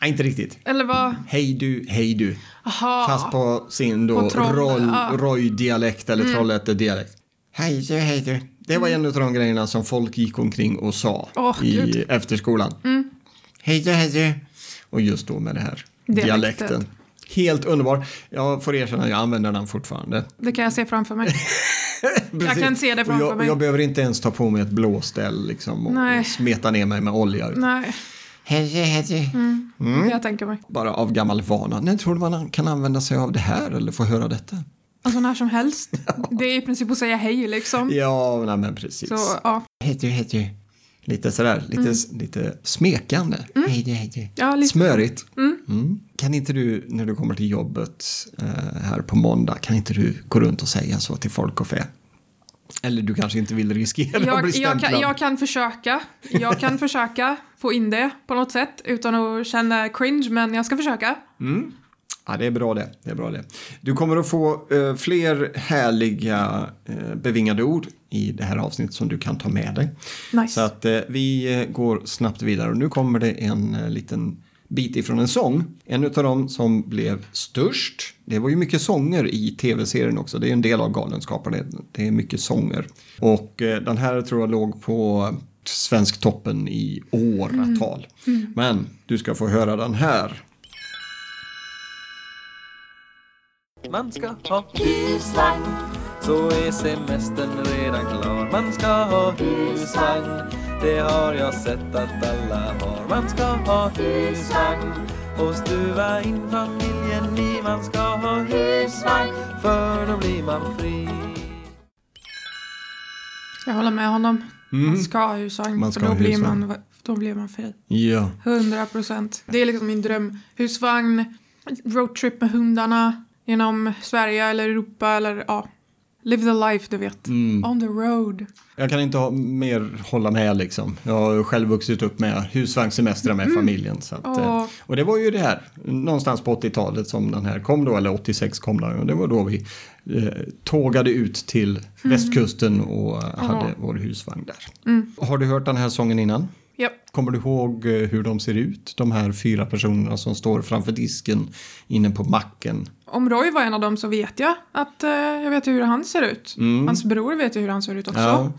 Nej, 0.00 0.10
inte 0.10 0.22
riktigt. 0.22 0.58
Eller 0.64 0.84
vad? 0.84 1.14
Hej 1.28 1.54
du, 1.54 1.84
hej 1.88 2.14
du. 2.14 2.36
Aha. 2.64 3.06
Fast 3.08 3.30
på 3.30 3.66
sin 3.70 4.06
då. 4.06 4.18
Mm. 4.18 5.18
Roy-dialekt 5.18 6.10
eller 6.10 6.24
Trollhätte-dialekt. 6.24 7.12
Hej 7.52 7.80
du, 7.88 7.94
hej 7.94 8.20
du. 8.20 8.40
Det 8.58 8.78
var 8.78 8.88
en 8.88 9.06
av 9.06 9.12
de 9.12 9.32
grejerna 9.32 9.66
som 9.66 9.84
folk 9.84 10.18
gick 10.18 10.38
omkring 10.38 10.78
och 10.78 10.94
sa 10.94 11.28
Åh, 11.34 11.56
i 11.62 11.70
Gud. 11.72 11.96
Mm. 11.96 12.10
efterskolan. 12.10 12.74
Hej 13.62 13.80
du, 13.80 13.90
hej 13.90 14.10
du. 14.10 14.32
Och 14.90 15.00
just 15.00 15.26
då 15.26 15.38
med 15.38 15.54
det 15.54 15.60
här 15.60 15.84
Dialekten. 16.06 16.26
dialekten. 16.66 16.86
Helt 17.34 17.64
underbar. 17.64 18.06
Jag 18.30 18.64
får 18.64 18.74
erkänna 18.74 19.02
att 19.02 19.10
jag 19.10 19.18
använder 19.18 19.52
den 19.52 19.66
fortfarande. 19.66 20.24
Det 20.38 20.52
kan 20.52 20.64
jag 20.64 20.72
se 20.72 20.86
framför 20.86 21.14
mig. 21.14 21.26
Precis. 22.40 22.62
kan 22.62 22.76
se 22.76 22.94
det 22.94 23.04
framför 23.04 23.26
jag, 23.26 23.36
mig. 23.36 23.46
Jag 23.46 23.58
behöver 23.58 23.78
inte 23.78 24.00
ens 24.00 24.20
ta 24.20 24.30
på 24.30 24.50
mig 24.50 24.62
ett 24.62 24.70
blåställ 24.70 25.46
liksom 25.46 25.86
och, 25.86 26.18
och 26.18 26.26
smeta 26.26 26.70
ner 26.70 26.86
mig 26.86 27.00
med 27.00 27.14
olja. 27.14 27.48
Nej, 27.56 27.92
Hej, 28.48 28.66
hej. 28.66 29.30
det 29.78 30.10
jag 30.10 30.22
tänker 30.22 30.46
mig. 30.46 30.58
Bara 30.68 30.94
av 30.94 31.12
gammal 31.12 31.42
vana. 31.42 31.80
När 31.80 31.96
tror 31.96 32.14
du 32.14 32.20
man 32.20 32.50
kan 32.50 32.68
använda 32.68 33.00
sig 33.00 33.16
av 33.16 33.32
det 33.32 33.38
här 33.38 33.70
eller 33.70 33.92
få 33.92 34.04
höra 34.04 34.28
detta? 34.28 34.56
Alltså 35.02 35.20
när 35.20 35.34
som 35.34 35.48
helst. 35.48 35.90
Det 36.30 36.44
är 36.44 36.58
i 36.58 36.60
princip 36.60 36.90
att 36.90 36.98
säga 36.98 37.16
hej 37.16 37.48
liksom. 37.48 37.90
Ja, 37.92 38.42
nej, 38.46 38.56
men 38.56 38.74
precis. 38.74 39.08
Så 39.08 39.18
ja, 39.44 39.62
hej 39.84 40.26
du. 40.30 40.46
Lite 41.12 41.32
sådär, 41.32 41.64
lite, 41.68 41.94
lite 42.12 42.58
smekande. 42.62 43.36
Hej 43.68 43.82
du, 43.82 43.92
hej 43.92 44.10
du. 44.14 44.28
ja 44.42 44.54
lite. 44.54 44.68
Smörigt. 44.68 45.24
Mm. 45.36 46.00
Kan 46.16 46.34
inte 46.34 46.52
du, 46.52 46.86
när 46.88 47.06
du 47.06 47.14
kommer 47.14 47.34
till 47.34 47.50
jobbet 47.50 48.04
eh, 48.38 48.80
här 48.82 49.02
på 49.02 49.16
måndag, 49.16 49.54
kan 49.54 49.76
inte 49.76 49.94
du 49.94 50.14
gå 50.28 50.40
runt 50.40 50.62
och 50.62 50.68
säga 50.68 50.98
så 50.98 51.16
till 51.16 51.30
folk 51.30 51.60
och 51.60 51.66
fä? 51.66 51.86
Eller 52.82 53.02
du 53.02 53.14
kanske 53.14 53.38
inte 53.38 53.54
vill 53.54 53.74
riskera 53.74 54.16
att 54.16 54.22
bli 54.22 54.26
Jag, 54.26 54.44
jag, 54.44 54.54
stämplad? 54.54 54.90
kan, 54.90 55.00
jag 55.00 55.18
kan 55.18 55.36
försöka. 55.36 56.00
Jag 56.30 56.60
kan 56.60 56.78
försöka 56.88 57.36
få 57.58 57.72
in 57.72 57.90
det 57.90 58.10
på 58.26 58.34
något 58.34 58.52
sätt 58.52 58.82
utan 58.84 59.14
att 59.14 59.46
känna 59.46 59.88
cringe, 59.88 60.30
men 60.30 60.54
jag 60.54 60.66
ska 60.66 60.76
försöka. 60.76 61.16
Ja, 62.28 62.36
det 62.36 62.46
är 62.46 62.50
bra 62.50 62.74
det. 62.74 62.88
det, 63.02 63.10
är 63.10 63.14
bra 63.14 63.30
det. 63.30 63.44
Du 63.80 63.92
kommer 63.92 64.16
att 64.16 64.28
få 64.28 64.68
eh, 64.70 64.94
fler 64.96 65.52
härliga 65.54 66.70
eh, 66.84 67.14
bevingade 67.14 67.62
ord 67.62 67.86
i 68.10 68.32
det 68.32 68.44
här 68.44 68.56
avsnittet 68.56 68.94
som 68.94 69.08
du 69.08 69.18
kan 69.18 69.38
ta 69.38 69.48
med 69.48 69.74
dig. 69.74 69.88
Nice. 70.32 70.54
Så 70.54 70.60
att 70.60 70.84
eh, 70.84 70.98
vi 71.08 71.54
eh, 71.60 71.68
går 71.72 72.02
snabbt 72.04 72.42
vidare 72.42 72.70
och 72.70 72.76
nu 72.76 72.88
kommer 72.88 73.18
det 73.18 73.30
en 73.30 73.74
eh, 73.74 73.90
liten 73.90 74.42
bit 74.68 74.96
ifrån 74.96 75.18
en 75.18 75.28
sång. 75.28 75.64
En 75.84 76.04
av 76.04 76.10
dem 76.10 76.48
som 76.48 76.82
blev 76.82 77.26
störst. 77.32 78.14
Det 78.24 78.38
var 78.38 78.48
ju 78.48 78.56
mycket 78.56 78.82
sånger 78.82 79.34
i 79.34 79.50
tv-serien 79.50 80.18
också. 80.18 80.38
Det 80.38 80.48
är 80.48 80.52
en 80.52 80.62
del 80.62 80.80
av 80.80 80.92
Galenskaparna. 80.92 81.56
Det 81.92 82.06
är 82.06 82.10
mycket 82.10 82.40
sånger. 82.40 82.86
Och 83.20 83.62
eh, 83.62 83.82
den 83.82 83.96
här 83.96 84.22
tror 84.22 84.40
jag 84.40 84.50
låg 84.50 84.82
på 84.82 85.30
Svensktoppen 85.64 86.68
i 86.68 87.02
åratal. 87.10 88.06
Men 88.54 88.86
du 89.06 89.18
ska 89.18 89.34
få 89.34 89.48
höra 89.48 89.76
den 89.76 89.94
här. 89.94 90.42
Man 93.90 94.12
ska 94.12 94.28
ha 94.48 94.64
husvagn 94.72 95.64
Så 96.20 96.50
är 96.50 96.70
semestern 96.70 97.50
redan 97.64 98.06
klar 98.06 98.48
Man 98.52 98.72
ska 98.72 98.86
ha 98.86 99.30
husvagn 99.30 100.65
Det 100.82 100.98
har 100.98 101.34
jag 101.34 101.54
sett 101.54 101.94
att 101.94 102.10
alla 102.28 102.72
har 102.80 103.08
Man 103.08 103.28
ska 103.28 103.44
ha 103.44 103.88
husvagn 103.88 104.92
Och 105.38 105.54
stuva 105.54 106.22
in 106.22 106.50
familjen 106.50 107.38
i 107.38 107.62
Man 107.62 107.84
ska 107.84 107.98
ha 108.00 108.34
husvagn 108.38 109.32
För 109.62 110.06
då 110.06 110.16
blir 110.16 110.42
man 110.42 110.78
fri 110.78 111.08
Jag 113.66 113.74
håller 113.74 113.90
med 113.90 114.08
honom. 114.08 114.42
Man 114.70 114.98
ska 114.98 115.18
ha 115.18 115.34
husvagn, 115.36 115.68
Mm. 115.68 115.80
Man 115.80 115.92
för 115.92 116.00
ska 116.00 116.08
då 116.08 116.12
ha 116.12 116.18
blir, 116.18 116.30
husvagn. 116.30 116.66
man, 116.66 116.76
då 117.02 117.16
blir 117.16 117.34
man 117.34 117.48
fri. 117.48 117.72
Ja. 117.88 118.30
100 118.44 118.86
procent. 118.86 119.42
Det 119.46 119.58
är 119.58 119.66
liksom 119.66 119.86
min 119.86 120.02
dröm. 120.02 120.38
Husvagn, 120.56 121.24
roadtrip 121.84 122.40
med 122.40 122.50
hundarna 122.50 123.24
genom 123.44 123.92
Sverige 124.02 124.44
eller 124.46 124.68
Europa 124.68 125.08
eller 125.08 125.44
ja. 125.48 125.68
Live 126.26 126.42
the 126.42 126.52
life, 126.52 126.86
du 126.90 126.96
vet. 126.96 127.28
Mm. 127.28 127.64
On 127.64 127.80
the 127.80 127.86
road. 127.86 128.46
Jag 128.76 128.90
kan 128.90 129.00
inte 129.00 129.18
ha, 129.18 129.30
mer 129.30 129.90
hålla 130.10 130.30
med 130.30 130.56
liksom. 130.56 130.96
Jag 131.02 131.12
har 131.12 131.42
själv 131.42 131.68
vuxit 131.68 132.02
upp 132.02 132.18
med 132.18 132.42
husvagnssemestrar 132.42 133.34
med 133.34 133.52
familjen. 133.54 134.00
Så 134.00 134.14
att, 134.14 134.38
eh, 134.38 134.66
och 134.80 134.96
det 134.96 135.04
var 135.04 135.18
ju 135.18 135.30
det 135.30 135.38
här, 135.38 135.62
någonstans 135.84 136.40
på 136.40 136.60
80-talet 136.60 137.08
som 137.08 137.30
den 137.30 137.46
här 137.46 137.60
kom 137.60 137.84
då, 137.84 137.96
eller 137.96 138.12
86 138.12 138.58
kom 138.58 138.80
den. 138.80 138.98
Och 138.98 139.06
det 139.06 139.14
var 139.14 139.26
då 139.26 139.44
vi 139.44 139.66
eh, 140.16 140.24
tågade 140.64 141.10
ut 141.10 141.34
till 141.34 141.80
västkusten 142.02 142.80
och 142.80 143.22
hade 143.22 143.74
vår 143.80 143.94
husvagn 143.94 144.44
där. 144.46 145.26
Har 145.26 145.38
du 145.38 145.46
hört 145.46 145.64
den 145.64 145.76
här 145.76 145.88
sången 145.88 146.18
innan? 146.18 146.48
Japp. 146.76 147.12
Kommer 147.12 147.30
du 147.30 147.38
ihåg 147.38 147.86
eh, 147.86 147.92
hur 147.92 148.22
de 148.22 148.40
ser 148.40 148.54
ut? 148.54 148.94
De 148.96 149.12
här 149.12 149.32
fyra 149.32 149.66
personerna 149.66 150.16
som 150.16 150.34
står 150.34 150.62
framför 150.62 150.92
disken 150.92 151.48
inne 151.86 152.10
på 152.10 152.24
macken. 152.24 152.88
Om 153.04 153.30
Roy 153.30 153.50
var 153.50 153.62
en 153.62 153.74
av 153.74 153.80
dem 153.80 153.96
så 153.96 154.08
vet 154.08 154.40
jag 154.40 154.54
att 154.72 155.04
eh, 155.04 155.10
jag 155.10 155.50
vet 155.50 155.66
hur 155.66 155.82
han 155.82 156.04
ser 156.04 156.22
ut. 156.22 156.56
Hans 156.86 157.04
bror 157.04 157.34
vet 157.34 157.56
ju 157.56 157.60
hur 157.60 157.68
han 157.68 157.82
ser 157.82 157.94
ut 157.94 158.08
också. 158.08 158.20
Mm. 158.20 158.32
Ja. 158.34 158.52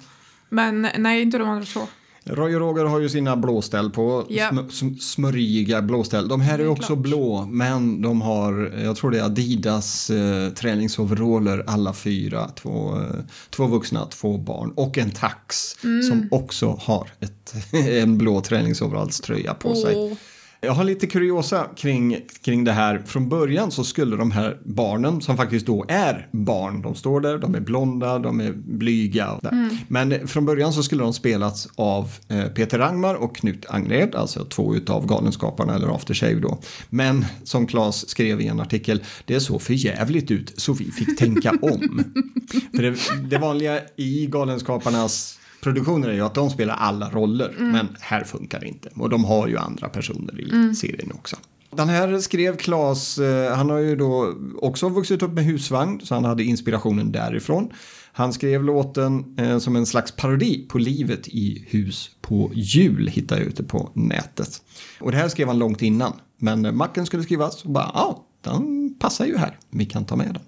Men 0.49 0.87
nej, 0.97 1.21
inte 1.21 1.37
de 1.37 1.49
andra 1.49 1.65
två. 1.65 1.81
Roy 2.29 2.55
och 2.55 2.61
Roger 2.61 2.85
har 2.85 2.99
ju 2.99 3.09
sina 3.09 3.37
blåställ 3.37 3.89
på, 3.89 4.25
Ja. 4.29 4.49
sm- 4.51 4.67
sm- 4.69 4.97
smörjiga 4.99 5.81
blåställ. 5.81 6.27
De 6.27 6.41
här 6.41 6.59
är 6.59 6.63
är 6.63 6.67
också 6.67 6.87
klart. 6.87 6.99
blå, 6.99 7.45
men 7.51 8.01
de 8.01 8.21
har, 8.21 8.73
jag 8.83 8.95
tror 8.95 9.11
det 9.11 9.19
är 9.19 9.23
Adidas 9.23 10.09
eh, 10.09 10.49
träningsoveraller 10.49 11.63
alla 11.67 11.93
fyra. 11.93 12.49
Två, 12.49 12.95
eh, 12.95 13.01
två 13.49 13.67
vuxna, 13.67 14.05
två 14.05 14.37
barn 14.37 14.71
och 14.75 14.97
en 14.97 15.11
tax 15.11 15.75
Mm. 15.83 16.03
som 16.03 16.27
också 16.31 16.77
har 16.81 17.07
ett, 17.19 17.53
en 18.01 18.17
blå 18.17 18.41
träningsoverallströja 18.41 19.53
på 19.53 19.75
sig. 19.75 20.17
Jag 20.61 20.73
har 20.73 20.83
lite 20.83 21.07
kuriosa 21.07 21.67
kring, 21.75 22.17
kring 22.41 22.63
det 22.63 22.71
här. 22.71 23.03
Från 23.05 23.29
början 23.29 23.71
så 23.71 23.83
skulle 23.83 24.15
de 24.15 24.31
här 24.31 24.57
barnen, 24.63 25.21
som 25.21 25.37
faktiskt 25.37 25.65
då 25.65 25.85
är 25.87 26.27
barn, 26.31 26.81
de 26.81 26.95
står 26.95 27.21
där, 27.21 27.37
de 27.37 27.55
är 27.55 27.59
blonda, 27.59 28.19
de 28.19 28.39
är 28.39 28.51
blyga. 28.53 29.31
Och 29.31 29.41
där. 29.41 29.69
Men 29.87 30.27
från 30.27 30.45
början 30.45 30.73
så 30.73 30.83
skulle 30.83 31.03
de 31.03 31.13
spelats 31.13 31.67
av 31.75 32.11
eh, 32.27 32.45
Peter 32.45 32.79
Rangmar 32.79 33.15
och 33.15 33.35
Knut 33.35 33.65
Angred, 33.69 34.15
alltså 34.15 34.45
två 34.45 34.75
utav 34.75 35.07
Galenskaparna 35.07 35.75
eller 35.75 35.95
After 35.95 36.13
Shave 36.13 36.39
då. 36.39 36.59
Men 36.89 37.25
som 37.43 37.67
Claes 37.67 38.09
skrev 38.09 38.41
i 38.41 38.47
en 38.47 38.59
artikel, 38.59 39.03
det 39.25 39.39
såg 39.39 39.61
för 39.61 39.73
jävligt 39.73 40.31
ut 40.31 40.53
så 40.57 40.73
vi 40.73 40.91
fick 40.91 41.17
tänka 41.17 41.51
om. 41.61 42.03
för 42.75 42.83
det, 42.83 42.97
det 43.29 43.37
vanliga 43.37 43.81
i 43.95 44.25
Galenskaparnas 44.25 45.39
produktioner 45.67 46.09
är 46.09 46.13
ju 46.13 46.21
att 46.21 46.33
de 46.33 46.49
spelar 46.49 46.75
alla 46.75 47.09
roller, 47.09 47.55
men 47.57 47.87
här 47.99 48.23
funkar 48.23 48.59
det 48.59 48.67
inte. 48.67 48.89
Och 48.95 49.09
de 49.09 49.25
har 49.25 49.47
ju 49.47 49.57
andra 49.57 49.89
personer 49.89 50.41
i 50.41 50.75
serien 50.75 51.11
också. 51.11 51.35
Den 51.71 51.89
här 51.89 52.19
skrev 52.19 52.57
Claes, 52.57 53.17
eh, 53.17 53.55
han 53.55 53.69
har 53.69 53.77
ju 53.77 53.95
då 53.95 54.33
också 54.61 54.89
vuxit 54.89 55.21
upp 55.21 55.33
med 55.33 55.45
husvagn, 55.45 56.01
så 56.03 56.15
han 56.15 56.25
hade 56.25 56.43
inspirationen 56.43 57.11
därifrån. 57.11 57.69
Han 58.11 58.33
skrev 58.33 58.63
låten 58.63 59.35
eh, 59.37 59.57
som 59.57 59.75
en 59.75 59.85
slags 59.85 60.11
parodi 60.11 60.67
på 60.69 60.77
livet 60.77 61.27
i 61.27 61.65
hus 61.67 62.09
på 62.21 62.51
jul, 62.53 63.07
hittar 63.07 63.37
jag 63.37 63.45
ute 63.45 63.63
på 63.63 63.89
nätet. 63.93 64.61
Och 64.99 65.11
det 65.11 65.17
här 65.17 65.27
skrev 65.27 65.47
han 65.47 65.59
långt 65.59 65.81
innan, 65.81 66.13
men 66.37 66.77
macken 66.77 67.05
skulle 67.05 67.23
skrivas 67.23 67.63
och 67.65 67.71
bara, 67.71 67.91
ja, 67.93 68.25
den 68.41 68.95
passar 68.99 69.25
ju 69.25 69.37
här, 69.37 69.57
vi 69.69 69.85
kan 69.85 70.05
ta 70.05 70.15
med 70.15 70.27
den. 70.27 70.43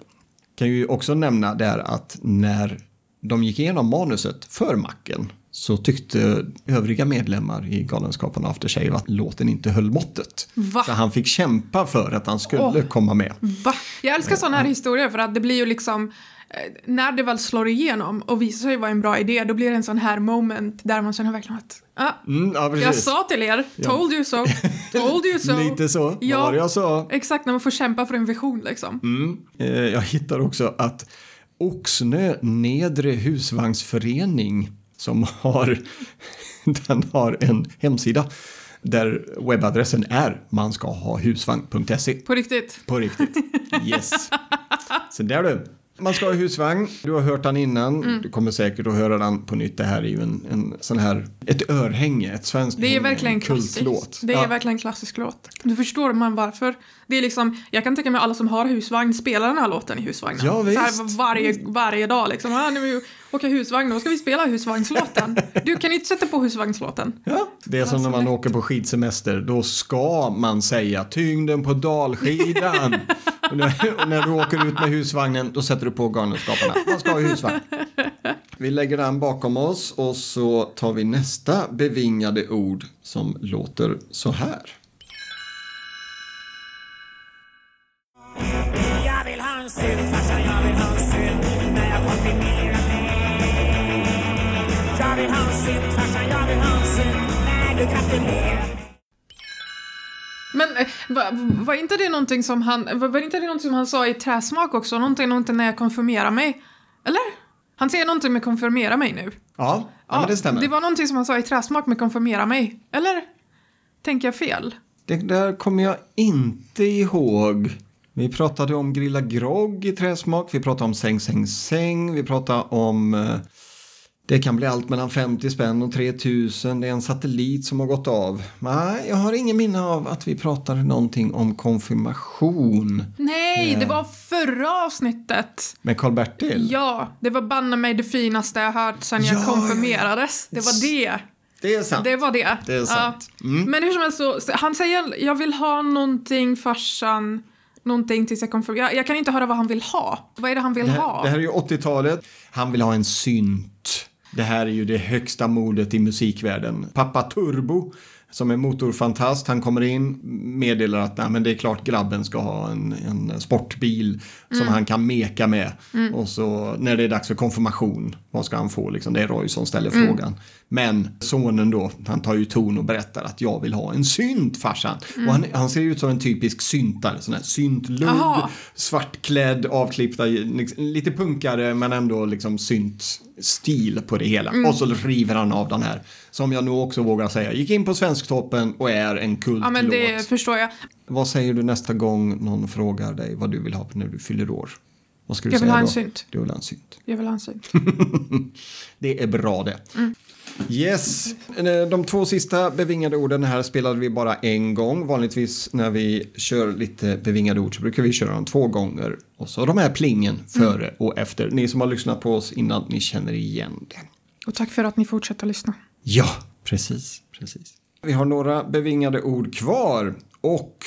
Kan 0.55 0.67
ju 0.67 0.85
också 0.85 1.13
nämna 1.13 1.55
där 1.55 1.79
att 1.79 2.17
när 2.21 2.88
de 3.21 3.43
gick 3.43 3.59
igenom 3.59 3.89
manuset 3.89 4.45
för 4.45 4.75
macken 4.75 5.31
så 5.51 5.77
tyckte 5.77 6.45
övriga 6.65 7.05
medlemmar 7.05 7.67
i 7.73 7.83
Galenskaparna 7.83 8.47
After 8.47 8.67
Shave 8.67 8.93
att 8.95 9.09
låten 9.09 9.49
inte 9.49 9.69
höll 9.69 9.91
måttet. 9.91 10.49
Va? 10.53 10.83
Så 10.83 10.91
han 10.91 11.11
fick 11.11 11.27
kämpa 11.27 11.85
för 11.85 12.11
att 12.11 12.27
han 12.27 12.39
skulle 12.39 12.61
Åh. 12.61 12.81
komma 12.81 13.13
med. 13.13 13.33
Va? 13.39 13.73
Jag 14.01 14.15
älskar 14.15 14.35
sådana 14.35 14.57
här 14.57 14.65
historier 14.65 15.09
för 15.09 15.17
att 15.17 15.33
det 15.33 15.39
blir 15.39 15.55
ju 15.55 15.65
liksom 15.65 16.11
eh, 16.49 16.55
när 16.85 17.11
det 17.11 17.23
väl 17.23 17.39
slår 17.39 17.67
igenom 17.67 18.21
och 18.21 18.41
visar 18.41 18.63
sig 18.69 18.77
vara 18.77 18.91
en 18.91 19.01
bra 19.01 19.19
idé, 19.19 19.43
då 19.43 19.53
blir 19.53 19.69
det 19.69 19.75
en 19.75 19.83
sån 19.83 19.97
här 19.97 20.19
moment 20.19 20.79
där 20.83 21.01
man 21.01 21.13
känner 21.13 21.31
verkligen 21.31 21.57
att 21.57 21.81
ah, 21.95 22.11
Mm, 22.27 22.51
ja, 22.53 22.77
jag 22.77 22.95
sa 22.95 23.23
till 23.29 23.43
er, 23.43 23.63
told 23.83 24.13
you 24.13 24.23
so, 24.25 24.45
told 24.91 25.25
you 25.25 25.39
so. 25.39 25.59
Lite 25.69 25.89
så, 25.89 26.17
Ja. 26.21 26.37
vad 26.37 26.45
var 26.45 26.51
det 26.51 26.57
jag 26.57 26.71
sa? 26.71 27.07
Exakt, 27.11 27.45
när 27.45 27.53
man 27.53 27.59
får 27.59 27.71
kämpa 27.71 28.05
för 28.05 28.13
en 28.13 28.25
vision 28.25 28.61
liksom. 28.65 28.99
Mm. 29.03 29.37
Eh, 29.59 29.67
Jag 29.93 30.01
hittar 30.01 30.39
också 30.39 30.73
att 30.77 31.09
Oxnö 31.59 32.35
Nedre 32.41 33.11
Husvagnsförening 33.11 34.71
som 34.97 35.25
har, 35.39 35.79
den 36.87 37.03
har 37.11 37.37
en 37.41 37.65
hemsida 37.79 38.29
där 38.81 39.25
webbadressen 39.49 40.05
är 40.09 40.41
manskahahusvagn.se. 40.49 42.13
På 42.13 42.35
riktigt. 42.35 42.79
På 42.85 42.99
riktigt. 42.99 43.37
Yes. 43.85 44.29
Så 45.11 45.23
där 45.23 45.43
du. 45.43 45.78
Man 45.99 46.13
ska 46.13 46.25
ha 46.25 46.33
husvagn. 46.33 46.87
Du 47.03 47.11
har 47.11 47.21
hört 47.21 47.43
den 47.43 47.57
innan. 47.57 48.03
Mm. 48.03 48.21
Du 48.21 48.29
kommer 48.29 48.51
säkert 48.51 48.87
att 48.87 48.93
höra 48.93 49.17
den 49.17 49.45
på 49.45 49.55
nytt. 49.55 49.77
Det 49.77 49.83
här 49.83 49.97
är 50.01 50.07
ju 50.07 50.21
en, 50.21 50.45
en 50.51 50.73
sån 50.79 50.97
här, 50.97 51.27
ett 51.45 51.69
örhänge, 51.69 52.33
ett 52.33 52.45
svenskt 52.45 52.81
Det 52.81 52.95
är 52.95 52.99
verkligen 53.01 53.33
en 53.35 53.41
klassiskt. 53.41 53.75
kultlåt. 53.75 54.19
Det 54.23 54.33
är 54.33 54.37
Ja. 54.41 54.47
verkligen 54.47 54.75
en 54.75 54.79
klassisk 54.79 55.17
låt. 55.17 55.49
Du 55.63 55.75
förstår 55.75 56.13
man 56.13 56.35
varför. 56.35 56.75
Det 57.07 57.17
är 57.17 57.21
liksom, 57.21 57.63
jag 57.71 57.83
kan 57.83 57.95
tänka 57.95 58.11
mig 58.11 58.21
alla 58.21 58.33
som 58.33 58.47
har 58.47 58.65
husvagn 58.65 59.13
spelar 59.13 59.47
den 59.47 59.57
här 59.57 59.67
låten 59.67 59.99
i 59.99 60.01
husvagnen. 60.01 60.45
Ja, 60.45 60.53
Så 60.53 60.61
visst. 60.63 60.79
här 60.79 61.17
varje, 61.17 61.55
varje 61.65 62.07
dag 62.07 62.29
liksom. 62.29 62.53
Ah, 62.53 62.69
nu 62.69 63.01
åka 63.31 63.47
husvagn, 63.47 63.89
då 63.89 63.99
ska 63.99 64.09
vi 64.09 64.17
spela 64.17 64.45
husvagnslåten. 64.45 65.37
Du 65.65 65.75
kan 65.77 65.91
inte 65.91 66.05
sätta 66.05 66.27
på 66.27 66.39
husvagnslåten. 66.43 67.13
Ja, 67.23 67.47
det 67.65 67.79
är 67.79 67.85
som 67.85 68.03
när 68.03 68.09
man 68.09 68.27
åker 68.27 68.49
på 68.49 68.61
skidsemester. 68.61 69.41
Då 69.41 69.63
ska 69.63 70.29
man 70.29 70.61
säga 70.61 71.03
tyngden 71.03 71.63
på 71.63 71.73
dalskidan. 71.73 72.95
och, 73.49 73.57
när, 73.57 74.01
och 74.01 74.09
när 74.09 74.21
du 74.21 74.31
åker 74.31 74.67
ut 74.67 74.73
med 74.73 74.89
husvagnen 74.89 75.51
då 75.53 75.61
sätter 75.61 75.85
du 75.85 75.91
på 75.91 76.09
Galenskaparna. 76.09 76.73
Man 76.87 76.99
ska 76.99 77.11
ha 77.11 77.19
husvagn. 77.19 77.59
Vi 78.57 78.71
lägger 78.71 78.97
den 78.97 79.19
bakom 79.19 79.57
oss 79.57 79.91
och 79.91 80.15
så 80.15 80.63
tar 80.63 80.93
vi 80.93 81.03
nästa 81.03 81.67
bevingade 81.71 82.47
ord 82.47 82.85
som 83.03 83.37
låter 83.41 83.97
så 84.11 84.31
här. 84.31 84.61
Jag 89.05 89.25
vill 89.25 89.39
ha 89.41 89.61
en 89.63 89.69
sylt 89.69 89.99
farsan, 90.11 90.41
jag 90.41 90.63
vill 90.67 90.81
ha 90.81 90.93
en 90.93 90.99
sylt 90.99 91.73
när 91.73 91.89
jag 91.89 92.07
konfirmerar 92.07 92.87
mig. 92.87 94.05
Jag 94.99 95.15
vill 95.15 95.29
ha 95.29 95.51
en 95.51 95.57
sylt 95.57 95.93
farsan, 95.93 96.29
jag 96.29 96.47
vill 96.47 96.57
ha 96.57 96.79
en 96.79 96.85
sylt 96.85 97.45
när 97.45 97.77
du 97.77 97.85
gratulerar 97.85 98.78
men 100.59 100.77
eh, 100.77 100.87
var, 101.09 101.63
var 101.65 101.73
inte 101.73 101.97
det 101.97 102.09
någonting 102.09 102.43
som 102.43 102.61
han, 102.61 102.99
var, 102.99 103.07
var 103.07 103.19
inte 103.19 103.39
det 103.39 103.45
någonting 103.45 103.69
som 103.69 103.73
han 103.73 103.87
sa 103.87 104.07
i 104.07 104.13
Träsmak 104.13 104.73
också? 104.73 104.99
Någonting, 104.99 105.29
någonting 105.29 105.57
när 105.57 105.65
jag 105.65 105.77
konfirmerar 105.77 106.31
mig? 106.31 106.61
Eller? 107.05 107.21
Han 107.75 107.89
säger 107.89 108.05
någonting 108.05 108.33
med 108.33 108.43
konfirmera 108.43 108.97
mig 108.97 109.13
nu. 109.13 109.31
Ja, 109.57 109.89
ja, 110.07 110.25
det 110.27 110.37
stämmer. 110.37 110.61
Det 110.61 110.67
var 110.67 110.81
någonting 110.81 111.07
som 111.07 111.15
han 111.15 111.25
sa 111.25 111.37
i 111.37 111.43
Träsmak 111.43 111.85
med 111.85 111.99
konfirmera 111.99 112.45
mig. 112.45 112.79
Eller? 112.91 113.21
Tänker 114.01 114.27
jag 114.27 114.35
fel? 114.35 114.75
Det 115.05 115.15
där 115.15 115.57
kommer 115.57 115.83
jag 115.83 115.95
inte 116.15 116.83
ihåg. 116.83 117.71
Vi 118.13 118.29
pratade 118.29 118.75
om 118.75 118.93
grilla 118.93 119.21
grogg 119.21 119.85
i 119.85 119.91
träsmak, 119.91 120.53
vi 120.53 120.59
pratade 120.59 120.83
om 120.83 120.93
säng, 120.93 121.19
säng, 121.19 121.47
säng, 121.47 122.13
vi 122.13 122.23
pratade 122.23 122.61
om 122.61 123.13
eh, 123.13 123.35
det 124.29 124.39
kan 124.39 124.55
bli 124.55 124.65
allt 124.65 124.89
mellan 124.89 125.09
50 125.09 125.49
spänn 125.49 125.81
och 125.81 125.91
3000, 125.93 126.79
det 126.81 126.87
är 126.87 126.91
en 126.91 127.01
satellit 127.01 127.65
som 127.65 127.79
har 127.79 127.87
gått 127.87 128.07
av. 128.07 128.41
Nej, 128.59 129.05
jag 129.09 129.15
har 129.15 129.33
ingen 129.33 129.57
minne 129.57 129.81
av 129.81 130.07
att 130.07 130.27
vi 130.27 130.35
pratade 130.35 130.83
någonting 130.83 131.33
om 131.33 131.55
konfirmation 131.55 133.03
Nej, 133.17 133.75
det 133.79 133.85
var 133.85 134.03
förra 134.03 134.85
avsnittet. 134.85 135.75
med 135.81 135.97
Karl-Bertil. 135.97 136.67
Ja, 136.71 137.07
det 137.19 137.29
var 137.29 137.41
banne 137.41 137.75
mig 137.75 137.93
det 137.93 138.03
finaste 138.03 138.59
jag 138.59 138.71
hört 138.71 139.03
sen 139.03 139.23
jag 139.25 139.35
Ja, 139.39 139.45
konfirmerades. 139.45 140.47
Det 140.51 140.59
var 140.65 140.81
det. 140.81 141.19
Det 141.61 141.75
är 141.75 141.83
sant. 141.83 142.03
Det 142.03 142.15
var 142.15 142.31
det. 142.31 142.57
Det 142.65 142.73
är 142.73 142.85
sant. 142.85 143.29
Mm. 143.43 143.71
Men 143.71 143.83
hur 143.83 143.91
som 143.91 144.01
helst 144.01 144.17
så, 144.17 144.39
han 144.53 144.75
säger 144.75 145.23
jag 145.25 145.35
vill 145.35 145.53
ha 145.53 145.81
någonting 145.81 146.55
farsan, 146.55 147.43
någonting 147.83 148.25
tills 148.25 148.41
jag 148.41 148.51
konfirmerar. 148.51 148.85
Jag, 148.85 148.95
jag 148.95 149.07
kan 149.07 149.15
inte 149.15 149.31
höra 149.31 149.45
vad 149.45 149.57
han 149.57 149.67
vill 149.67 149.81
ha. 149.81 150.31
Vad 150.37 150.51
är 150.51 150.55
det 150.55 150.61
han 150.61 150.73
vill 150.73 150.85
Det 150.85 150.91
ha? 150.91 151.15
här, 151.17 151.23
det 151.23 151.29
här 151.29 151.37
är 151.37 151.41
ju 151.41 151.49
80-talet. 151.51 152.25
Han 152.51 152.71
vill 152.71 152.81
ha 152.81 152.93
en 152.93 153.05
synt. 153.05 154.05
Det 154.31 154.43
här 154.43 154.65
är 154.65 154.71
ju 154.71 154.85
det 154.85 154.97
högsta 154.97 155.47
modet 155.47 155.93
i 155.93 155.99
musikvärlden. 155.99 156.85
Pappa 156.93 157.21
Turbo 157.21 157.93
som 158.31 158.51
är 158.51 158.57
motorfantast. 158.57 159.47
Han 159.47 159.61
kommer 159.61 159.81
in, 159.81 160.19
meddelar 160.59 160.99
att 160.99 161.17
Nej, 161.17 161.29
men 161.29 161.43
det 161.43 161.51
är 161.51 161.55
klart 161.55 161.83
grabben 161.83 162.25
ska 162.25 162.39
ha 162.39 162.71
en, 162.71 162.95
en 163.07 163.41
sportbil 163.41 164.21
som 164.51 164.67
han 164.67 164.85
kan 164.85 165.05
meka 165.05 165.47
med. 165.47 165.71
Och 166.13 166.29
så 166.29 166.75
när 166.79 166.97
det 166.97 167.03
är 167.03 167.09
dags 167.09 167.27
för 167.27 167.35
konfirmation, 167.35 168.15
vad 168.31 168.45
ska 168.45 168.57
han 168.57 168.69
få? 168.69 168.89
Liksom, 168.89 169.13
det 169.13 169.21
är 169.21 169.27
Roy 169.27 169.47
som 169.47 169.65
ställer 169.65 169.89
frågan. 169.89 170.35
Men 170.71 171.09
sonen 171.19 171.69
då, 171.69 171.91
han 172.07 172.21
tar 172.21 172.35
ju 172.35 172.45
ton 172.45 172.77
och 172.77 172.83
berättar 172.83 173.23
att 173.23 173.41
jag 173.41 173.61
vill 173.61 173.73
ha 173.73 173.93
en 173.93 174.05
synt 174.05 174.57
farsan. 174.57 174.97
Och 175.27 175.33
han, 175.33 175.45
han 175.53 175.69
ser 175.69 175.81
ut 175.81 175.99
som 175.99 176.09
en 176.09 176.19
typisk 176.19 176.61
syntare, 176.61 177.21
sån 177.21 177.33
här 177.33 177.41
syntlugg, 177.41 178.09
Jaha. 178.09 178.49
svartklädd, 178.75 179.65
avklippta, 179.65 180.25
liksom, 180.25 180.83
lite 180.83 181.11
punkare 181.11 181.73
men 181.73 181.93
ändå 181.93 182.25
liksom 182.25 182.57
synt-stil 182.57 184.01
på 184.07 184.17
det 184.17 184.25
hela. 184.25 184.51
Mm. 184.51 184.65
Och 184.65 184.75
så 184.75 184.85
river 184.85 185.35
han 185.35 185.51
av 185.51 185.67
den 185.69 185.83
här, 185.83 186.01
som 186.31 186.51
jag 186.51 186.63
nog 186.63 186.83
också 186.83 187.03
vågar 187.03 187.27
säga, 187.27 187.53
gick 187.53 187.69
in 187.69 187.85
på 187.85 187.93
Svensktoppen 187.93 188.73
och 188.77 188.91
är 188.91 189.15
en 189.15 189.37
kultlåt. 189.37 189.63
Ja, 189.63 189.69
men 189.69 189.89
det 189.89 190.27
förstår 190.27 190.57
jag. 190.57 190.69
Vad 191.07 191.27
säger 191.27 191.53
du 191.53 191.63
nästa 191.63 191.93
gång 191.93 192.45
någon 192.45 192.67
frågar 192.67 193.13
dig 193.13 193.35
vad 193.35 193.51
du 193.51 193.63
vill 193.63 193.73
ha 193.73 193.89
när 193.93 194.07
du 194.07 194.19
fyller 194.19 194.49
år? 194.49 194.69
Vad 195.25 195.37
ska 195.37 195.49
du 195.49 195.55
Jag 195.55 195.59
vill 195.59 195.67
säga 195.67 195.73
ha 195.73 195.79
en 195.79 195.85
då? 195.85 195.91
synt. 195.91 196.25
Du 196.29 196.39
vill 196.39 196.49
ha 196.49 196.55
en 196.55 196.61
synt. 196.61 196.99
Jag 197.05 197.17
vill 197.17 197.25
ha 197.25 197.33
en 197.33 197.39
synt. 197.39 197.69
Det 198.99 199.23
är 199.23 199.27
bra 199.27 199.63
det. 199.63 199.77
Mm. 199.95 200.15
Yes, 200.69 201.35
Eh, 201.57 201.89
de 201.89 202.03
två 202.03 202.25
sista 202.25 202.71
bevingade 202.71 203.17
orden 203.17 203.43
här 203.43 203.61
spelade 203.61 203.99
vi 203.99 204.09
bara 204.09 204.35
en 204.35 204.73
gång. 204.73 205.07
Vanligtvis 205.07 205.73
när 205.73 205.89
vi 205.89 206.29
kör 206.35 206.73
lite 206.73 207.17
bevingade 207.23 207.59
ord 207.59 207.75
så 207.75 207.81
brukar 207.81 208.03
vi 208.03 208.13
köra 208.13 208.33
dem 208.33 208.45
två 208.45 208.67
gånger. 208.67 209.17
Och 209.37 209.49
så 209.49 209.65
de 209.65 209.77
här 209.77 209.89
plingen 209.89 210.39
före 210.47 210.93
och 210.99 211.17
efter. 211.17 211.51
Ni 211.51 211.67
som 211.67 211.81
har 211.81 211.87
lyssnat 211.87 212.21
på 212.21 212.35
oss 212.35 212.51
innan, 212.51 212.85
ni 212.89 212.99
känner 212.99 213.33
igen 213.33 213.85
det. 213.89 214.01
Och 214.47 214.55
tack 214.55 214.69
för 214.69 214.83
att 214.83 214.97
ni 214.97 215.05
fortsätter 215.05 215.47
lyssna. 215.47 215.73
Ja, 216.03 216.29
precis, 216.63 217.21
precis. 217.39 217.73
Vi 218.01 218.11
har 218.11 218.25
några 218.25 218.63
bevingade 218.63 219.21
ord 219.21 219.55
kvar 219.55 220.15
och 220.41 220.77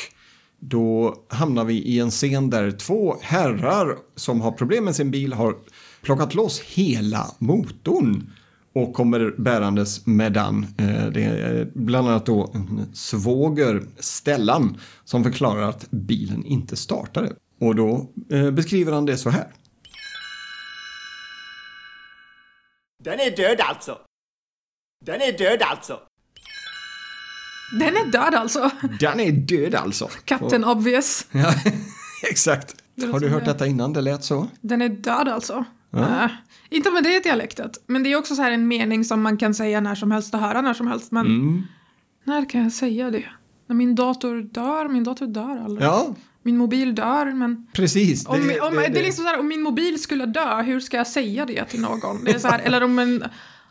då 0.61 1.17
hamnar 1.29 1.64
vi 1.64 1.75
i 1.75 1.99
en 1.99 2.11
scen 2.11 2.50
där 2.50 2.71
två 2.71 3.17
herrar 3.23 3.97
som 4.17 4.41
har 4.41 4.52
problem 4.52 4.85
med 4.85 4.97
sin 4.97 5.11
bil 5.11 5.33
har 5.33 5.57
plockat 6.02 6.35
loss 6.35 6.61
hela 6.61 7.26
motorn 7.38 8.31
och 8.75 8.95
kommer 8.95 9.35
bärandes 9.38 10.07
med 10.07 10.33
den. 10.33 10.67
Eh, 10.79 11.07
Det 11.07 11.23
är 11.25 11.71
bland 11.75 12.09
annat 12.09 12.26
då 12.26 12.50
en 12.55 12.95
svåger, 12.95 13.83
Stellan, 13.99 14.76
som 15.05 15.25
förklarar 15.25 15.62
att 15.62 15.91
bilen 15.91 16.45
inte 16.45 16.76
startade. 16.76 17.33
Och 17.61 17.75
då 17.75 18.11
eh, 18.31 18.50
beskriver 18.50 18.93
han 18.93 19.07
det 19.07 19.17
så 19.17 19.31
här. 19.31 19.47
Den 23.05 23.21
är 23.21 23.37
död 23.37 23.61
alltså. 23.61 23.99
Den 25.05 25.21
är 25.21 25.38
död 25.38 25.62
alltså. 25.62 26.00
Den 27.81 27.97
är 27.97 28.12
död 28.12 28.35
alltså. 28.35 28.71
Den 29.00 29.21
är 29.21 29.33
död 29.33 29.75
alltså. 29.75 30.09
Captain 30.25 30.64
obvious. 30.64 31.26
Ja, 31.33 31.55
exakt. 32.31 32.75
Har 33.12 33.21
du 33.21 33.29
hört 33.29 33.45
det. 33.45 33.52
detta 33.52 33.67
innan? 33.67 33.93
Det 33.93 34.00
lät 34.00 34.25
så? 34.25 34.49
Den 34.61 34.83
är 34.83 34.88
död 34.88 35.29
alltså. 35.29 35.64
Äh, 35.97 36.31
inte 36.71 36.91
med 36.91 37.05
det 37.05 37.23
dialektet. 37.23 37.83
Men 37.87 38.03
det 38.03 38.13
är 38.13 38.17
också 38.19 38.35
så 38.35 38.43
här 38.43 38.51
en 38.51 38.69
mening 38.69 39.05
som 39.05 39.23
man 39.23 39.37
kan 39.37 39.55
säga 39.55 39.81
när 39.81 39.95
som 39.95 40.11
helst 40.11 40.35
och 40.35 40.41
höra 40.41 40.61
när 40.61 40.75
som 40.75 40.87
helst. 40.87 41.13
Men 41.13 41.27
Mm. 41.27 41.63
när 42.25 42.49
kan 42.49 42.63
jag 42.63 42.73
säga 42.73 43.11
det? 43.11 43.25
När 43.67 43.77
min 43.77 43.95
dator 43.95 44.43
dör? 44.43 44.89
Min 44.89 45.05
dator 45.05 45.27
dör 45.27 45.65
aldrig. 45.65 45.89
Ja, 45.89 46.15
Min 46.43 46.57
mobil 46.57 46.95
dör, 46.95 47.33
men 47.35 47.67
precis. 47.73 48.27
om, 48.27 48.35
om, 48.35 48.75
det, 48.75 48.87
är 48.99 49.03
liksom 49.03 49.25
så 49.25 49.31
här, 49.31 49.39
om 49.41 49.49
min 49.49 49.63
mobil 49.63 50.03
skulle 50.03 50.27
dö, 50.27 50.63
hur 50.63 50.81
ska 50.81 50.97
jag 50.97 51.07
säga 51.07 51.47
det 51.47 51.65
till 51.65 51.81
någon? 51.81 52.25
Det 52.25 52.31
är 52.31 52.39
så 52.39 52.49
här, 52.49 52.59
eller 52.65 52.83
om 52.83 52.99
en... 52.99 53.25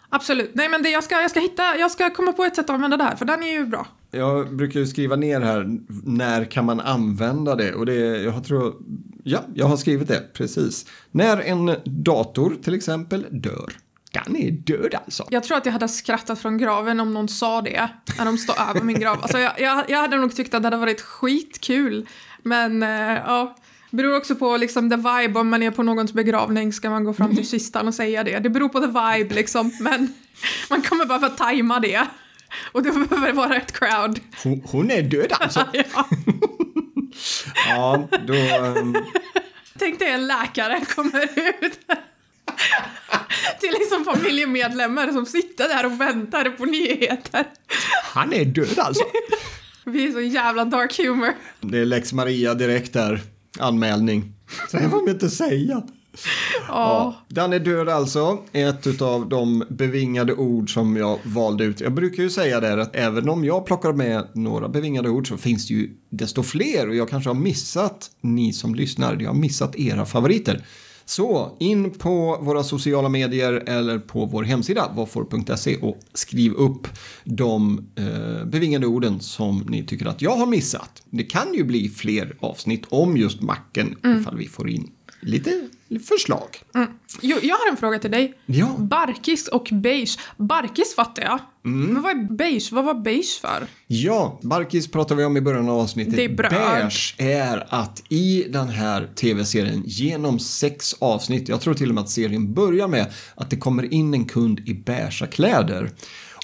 Absolut. 0.10 0.51
Nej, 0.54 0.70
men 0.70 0.84
det, 0.84 0.90
jag, 0.90 1.04
ska, 1.04 1.22
jag 1.22 1.32
ska 1.32 1.40
hitta, 1.40 1.78
jag 1.78 1.92
ska 1.92 2.10
komma 2.10 2.34
på 2.34 2.44
ett 2.44 2.56
sätt 2.56 2.66
att 2.66 2.74
använda 2.74 2.98
det 2.98 3.04
här, 3.04 3.16
för 3.16 3.25
den 3.25 3.44
är 3.44 3.51
ju 3.51 3.66
bra. 3.66 3.88
Jag 4.12 4.56
brukar 4.56 4.80
ju 4.80 4.88
skriva 4.88 5.16
ner 5.16 5.42
här, 5.42 5.80
när 6.06 6.46
kan 6.46 6.66
man 6.66 6.80
använda 6.80 7.56
det? 7.56 7.74
Och 7.74 7.86
det, 7.86 7.96
jag 8.24 8.44
tror, 8.44 8.75
ja, 9.24 9.44
jag 9.54 9.66
har 9.66 9.78
skrivit 9.78 10.08
det, 10.08 10.34
precis. 10.34 10.86
När 11.12 11.38
en 11.42 11.75
dator 11.86 12.58
till 12.63 12.74
exempel 12.74 13.25
dör. 13.30 13.74
Den 14.13 14.36
är 14.36 14.51
död 14.51 14.96
alltså. 15.06 15.28
Jag 15.30 15.44
tror 15.44 15.58
att 15.58 15.66
jag 15.66 15.74
hade 15.74 15.88
skrattat 15.88 16.40
från 16.40 16.58
graven 16.58 17.00
om 17.00 17.13
någon 17.13 17.28
sa 17.28 17.62
det 17.62 17.90
när 18.18 18.25
de 18.25 18.38
står 18.38 18.56
över 18.70 18.82
min 18.82 19.00
grav. 19.00 19.22
Alltså 19.22 19.40
jag, 19.40 19.62
jag, 19.62 19.90
jag 19.90 19.98
hade 19.98 20.18
nog 20.18 20.36
tyckt 20.36 20.54
att 20.54 20.62
det 20.62 20.66
hade 20.66 20.78
varit 20.78 21.01
skitkul. 21.01 22.07
Men 22.44 22.84
eh, 22.84 22.90
ja, 23.25 23.55
beror 23.92 24.18
också 24.18 24.36
på 24.36 24.57
liksom 24.57 24.90
the 24.90 24.96
vibe. 24.96 25.40
Om 25.40 25.50
man 25.50 25.64
är 25.64 25.72
på 25.72 25.84
någons 25.84 26.14
begravning 26.14 26.74
ska 26.74 26.90
man 26.90 27.03
gå 27.03 27.14
fram 27.14 27.36
till 27.36 27.50
kistan 27.50 27.88
och 27.88 27.94
säga 27.94 28.24
det. 28.24 28.40
Det 28.40 28.50
beror 28.50 28.70
på 28.70 28.79
the 28.79 28.88
vibe 28.88 29.36
liksom. 29.36 29.72
Men 29.79 30.14
man 30.70 30.81
kommer 30.81 31.05
bara 31.05 31.20
för 31.20 31.27
att 31.27 31.38
tajma 31.38 31.79
det. 31.79 32.07
Och 32.72 32.84
då 32.84 32.92
behöver 32.92 33.27
det 33.27 33.34
vara 33.34 33.55
ett 33.55 33.72
crowd. 33.72 34.20
Hon, 34.44 34.62
hon 34.66 34.92
är 34.92 35.01
död 35.01 35.34
alltså. 35.40 35.66
Ja. 35.74 36.10
Ja, 37.70 38.07
då... 38.27 38.34
ehm, 38.34 38.96
Tänk 39.79 40.00
dig 40.00 40.10
en 40.12 40.27
läkare 40.27 40.86
kommer 40.96 41.24
ut. 41.64 41.79
till 43.60 43.72
liksom 43.79 44.05
familjemedlemmar 44.05 45.07
som 45.12 45.25
sitter 45.25 45.68
där 45.70 45.86
och 45.86 46.01
väntar 46.01 46.50
på 46.50 46.66
nyheter. 46.66 47.46
han 48.03 48.34
är 48.34 48.46
död 48.46 48.79
alltså. 48.79 49.03
Vi 49.86 50.07
är 50.07 50.12
så 50.12 50.22
jävla 50.22 50.66
dark 50.66 50.98
humor. 50.98 51.34
Det 51.62 51.77
är 51.79 51.86
Lex 51.86 52.14
Maria 52.14 52.53
direkt 52.53 52.94
där. 52.94 53.22
Anmälning. 53.60 54.34
Så 54.70 54.77
det 54.77 54.90
får 54.90 54.98
man 55.01 55.10
inte 55.10 55.29
säga. 55.29 55.81
Ja, 56.67 57.15
den 57.27 57.53
är 57.53 57.59
död 57.59 57.89
alltså. 57.89 58.37
Ett 58.51 59.01
av 59.01 59.29
de 59.29 59.63
bevingade 59.69 60.33
ord 60.33 60.74
som 60.74 60.95
jag 60.97 61.19
valde 61.24 61.63
ut. 61.63 61.81
Jag 61.81 61.93
brukar 61.93 62.24
ju 62.24 62.29
säga 62.29 62.59
där 62.59 62.77
att 62.77 62.95
även 62.95 63.29
om 63.29 63.45
jag 63.45 63.65
plockar 63.65 63.93
med 63.93 64.27
några 64.33 64.69
bevingade 64.69 65.09
ord 65.09 65.27
så 65.27 65.37
finns 65.37 65.67
det 65.67 65.74
ju 65.74 65.89
desto 66.09 66.43
fler 66.43 66.89
och 66.89 66.95
jag 66.95 67.09
kanske 67.09 67.29
har 67.29 67.35
missat, 67.35 68.11
ni 68.21 68.53
som 68.53 68.75
lyssnar, 68.75 69.17
jag 69.19 69.29
har 69.29 69.35
missat 69.35 69.75
era 69.75 70.05
favoriter. 70.05 70.65
Så 71.05 71.57
in 71.59 71.91
på 71.91 72.37
våra 72.41 72.63
sociala 72.63 73.09
medier 73.09 73.53
eller 73.53 74.00
på 74.00 74.25
vår 74.25 74.43
hemsida 74.43 74.91
våffor.se 74.95 75.77
och 75.77 76.00
skriv 76.13 76.53
upp 76.53 76.87
de 77.24 77.87
eh, 77.95 78.45
bevingade 78.45 78.87
orden 78.87 79.19
som 79.19 79.65
ni 79.69 79.85
tycker 79.85 80.05
att 80.05 80.21
jag 80.21 80.35
har 80.37 80.45
missat. 80.45 81.03
Det 81.09 81.24
kan 81.24 81.53
ju 81.53 81.63
bli 81.63 81.89
fler 81.89 82.35
avsnitt 82.39 82.83
om 82.89 83.17
just 83.17 83.41
macken 83.41 83.97
ifall 84.19 84.37
vi 84.37 84.47
får 84.47 84.69
in 84.69 84.91
lite 85.22 85.70
förslag. 86.07 86.48
Jo, 87.22 87.38
jag 87.42 87.55
har 87.55 87.70
en 87.72 87.77
fråga 87.77 88.00
till 88.00 88.12
dig. 88.12 88.34
Ja. 88.46 88.75
Barkis 88.77 89.48
och 89.48 89.70
beige. 89.72 90.18
Barkis 90.38 90.96
fattar 90.96 91.24
jag. 91.24 91.40
Mm. 91.66 91.94
Men 91.94 92.01
vad 92.03 92.12
är 92.12 92.36
beige? 92.36 92.72
Vad 92.72 92.86
var 92.86 92.94
beige 92.94 93.40
för? 93.42 93.68
Ja, 93.88 94.40
Barkis 94.44 94.92
pratade 94.92 95.18
vi 95.18 95.25
om 95.25 95.38
i 95.38 95.42
början 95.42 95.70
av 95.70 95.79
avsnittet. 95.79 96.16
Det 96.16 96.24
är 96.25 96.29
bröd. 96.36 96.51
Beige 96.51 97.16
är 97.18 97.68
att 97.70 98.03
i 98.10 98.46
den 98.50 98.70
här 98.70 99.10
tv-serien 99.16 99.84
genom 99.86 100.40
sex 100.40 100.96
avsnitt, 101.00 101.50
jag 101.50 101.62
tror 101.62 101.74
till 101.74 101.90
och 101.90 101.96
med 101.96 102.03
att 102.03 102.10
serien 102.10 102.53
börjar 102.53 102.88
med 102.88 103.14
att 103.36 103.50
det 103.50 103.57
kommer 103.57 103.94
in 103.94 104.14
en 104.14 104.25
kund 104.25 104.60
i 104.60 104.74
beiga 104.74 105.27
kläder. 105.31 105.92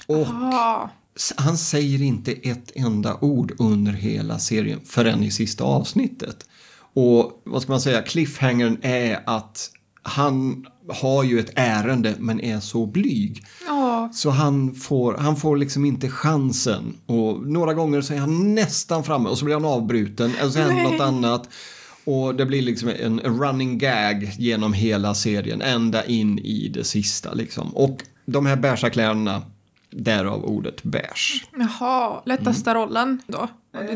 Och 0.06 0.26
Ah, 0.28 0.90
s- 1.16 1.32
han 1.36 1.58
säger 1.58 2.02
inte 2.02 2.32
ett 2.32 2.72
enda 2.74 3.14
ord 3.20 3.52
under 3.58 3.92
hela 3.92 4.38
serien 4.38 4.80
förrän 4.84 5.22
i 5.22 5.30
sista 5.30 5.64
avsnittet. 5.64 6.46
Och 7.00 7.42
vad 7.44 7.62
ska 7.62 7.72
man 7.72 7.80
säga, 7.80 8.02
cliffhangern 8.02 8.78
är 8.82 9.20
att 9.26 9.70
han 10.02 10.66
har 10.88 11.24
ju 11.24 11.40
ett 11.40 11.52
ärende 11.54 12.14
men 12.18 12.40
är 12.40 12.60
så 12.60 12.86
blyg. 12.86 13.44
ja. 13.66 14.10
Så 14.12 14.30
han 14.30 14.74
får, 14.74 15.14
han 15.14 15.36
får 15.36 15.56
liksom 15.56 15.84
inte 15.84 16.08
chansen. 16.08 16.96
Och 17.06 17.46
några 17.46 17.74
gånger 17.74 18.00
så 18.00 18.14
är 18.14 18.18
han 18.18 18.54
nästan 18.54 19.04
framme 19.04 19.28
och 19.28 19.38
så 19.38 19.44
blir 19.44 19.54
han 19.54 19.64
avbruten 19.64 20.34
eller 20.40 20.50
så 20.50 20.58
händer 20.58 20.82
något 20.82 21.00
annat. 21.00 21.48
Och 22.04 22.34
det 22.34 22.46
blir 22.46 22.62
liksom 22.62 22.88
en 22.88 23.20
running 23.20 23.78
gag 23.78 24.32
genom 24.38 24.72
hela 24.72 25.14
serien 25.14 25.62
ända 25.62 26.04
in 26.04 26.38
i 26.38 26.68
det 26.68 26.84
sista 26.84 27.32
liksom. 27.32 27.76
Och 27.76 28.02
de 28.26 28.46
här 28.46 28.56
beiga 28.56 28.90
kläderna, 28.90 29.42
därav 29.90 30.44
ordet 30.44 30.82
beige. 30.82 31.44
Jaha, 31.58 32.22
lättaste 32.26 32.74
rollen 32.74 33.22
då. 33.26 33.48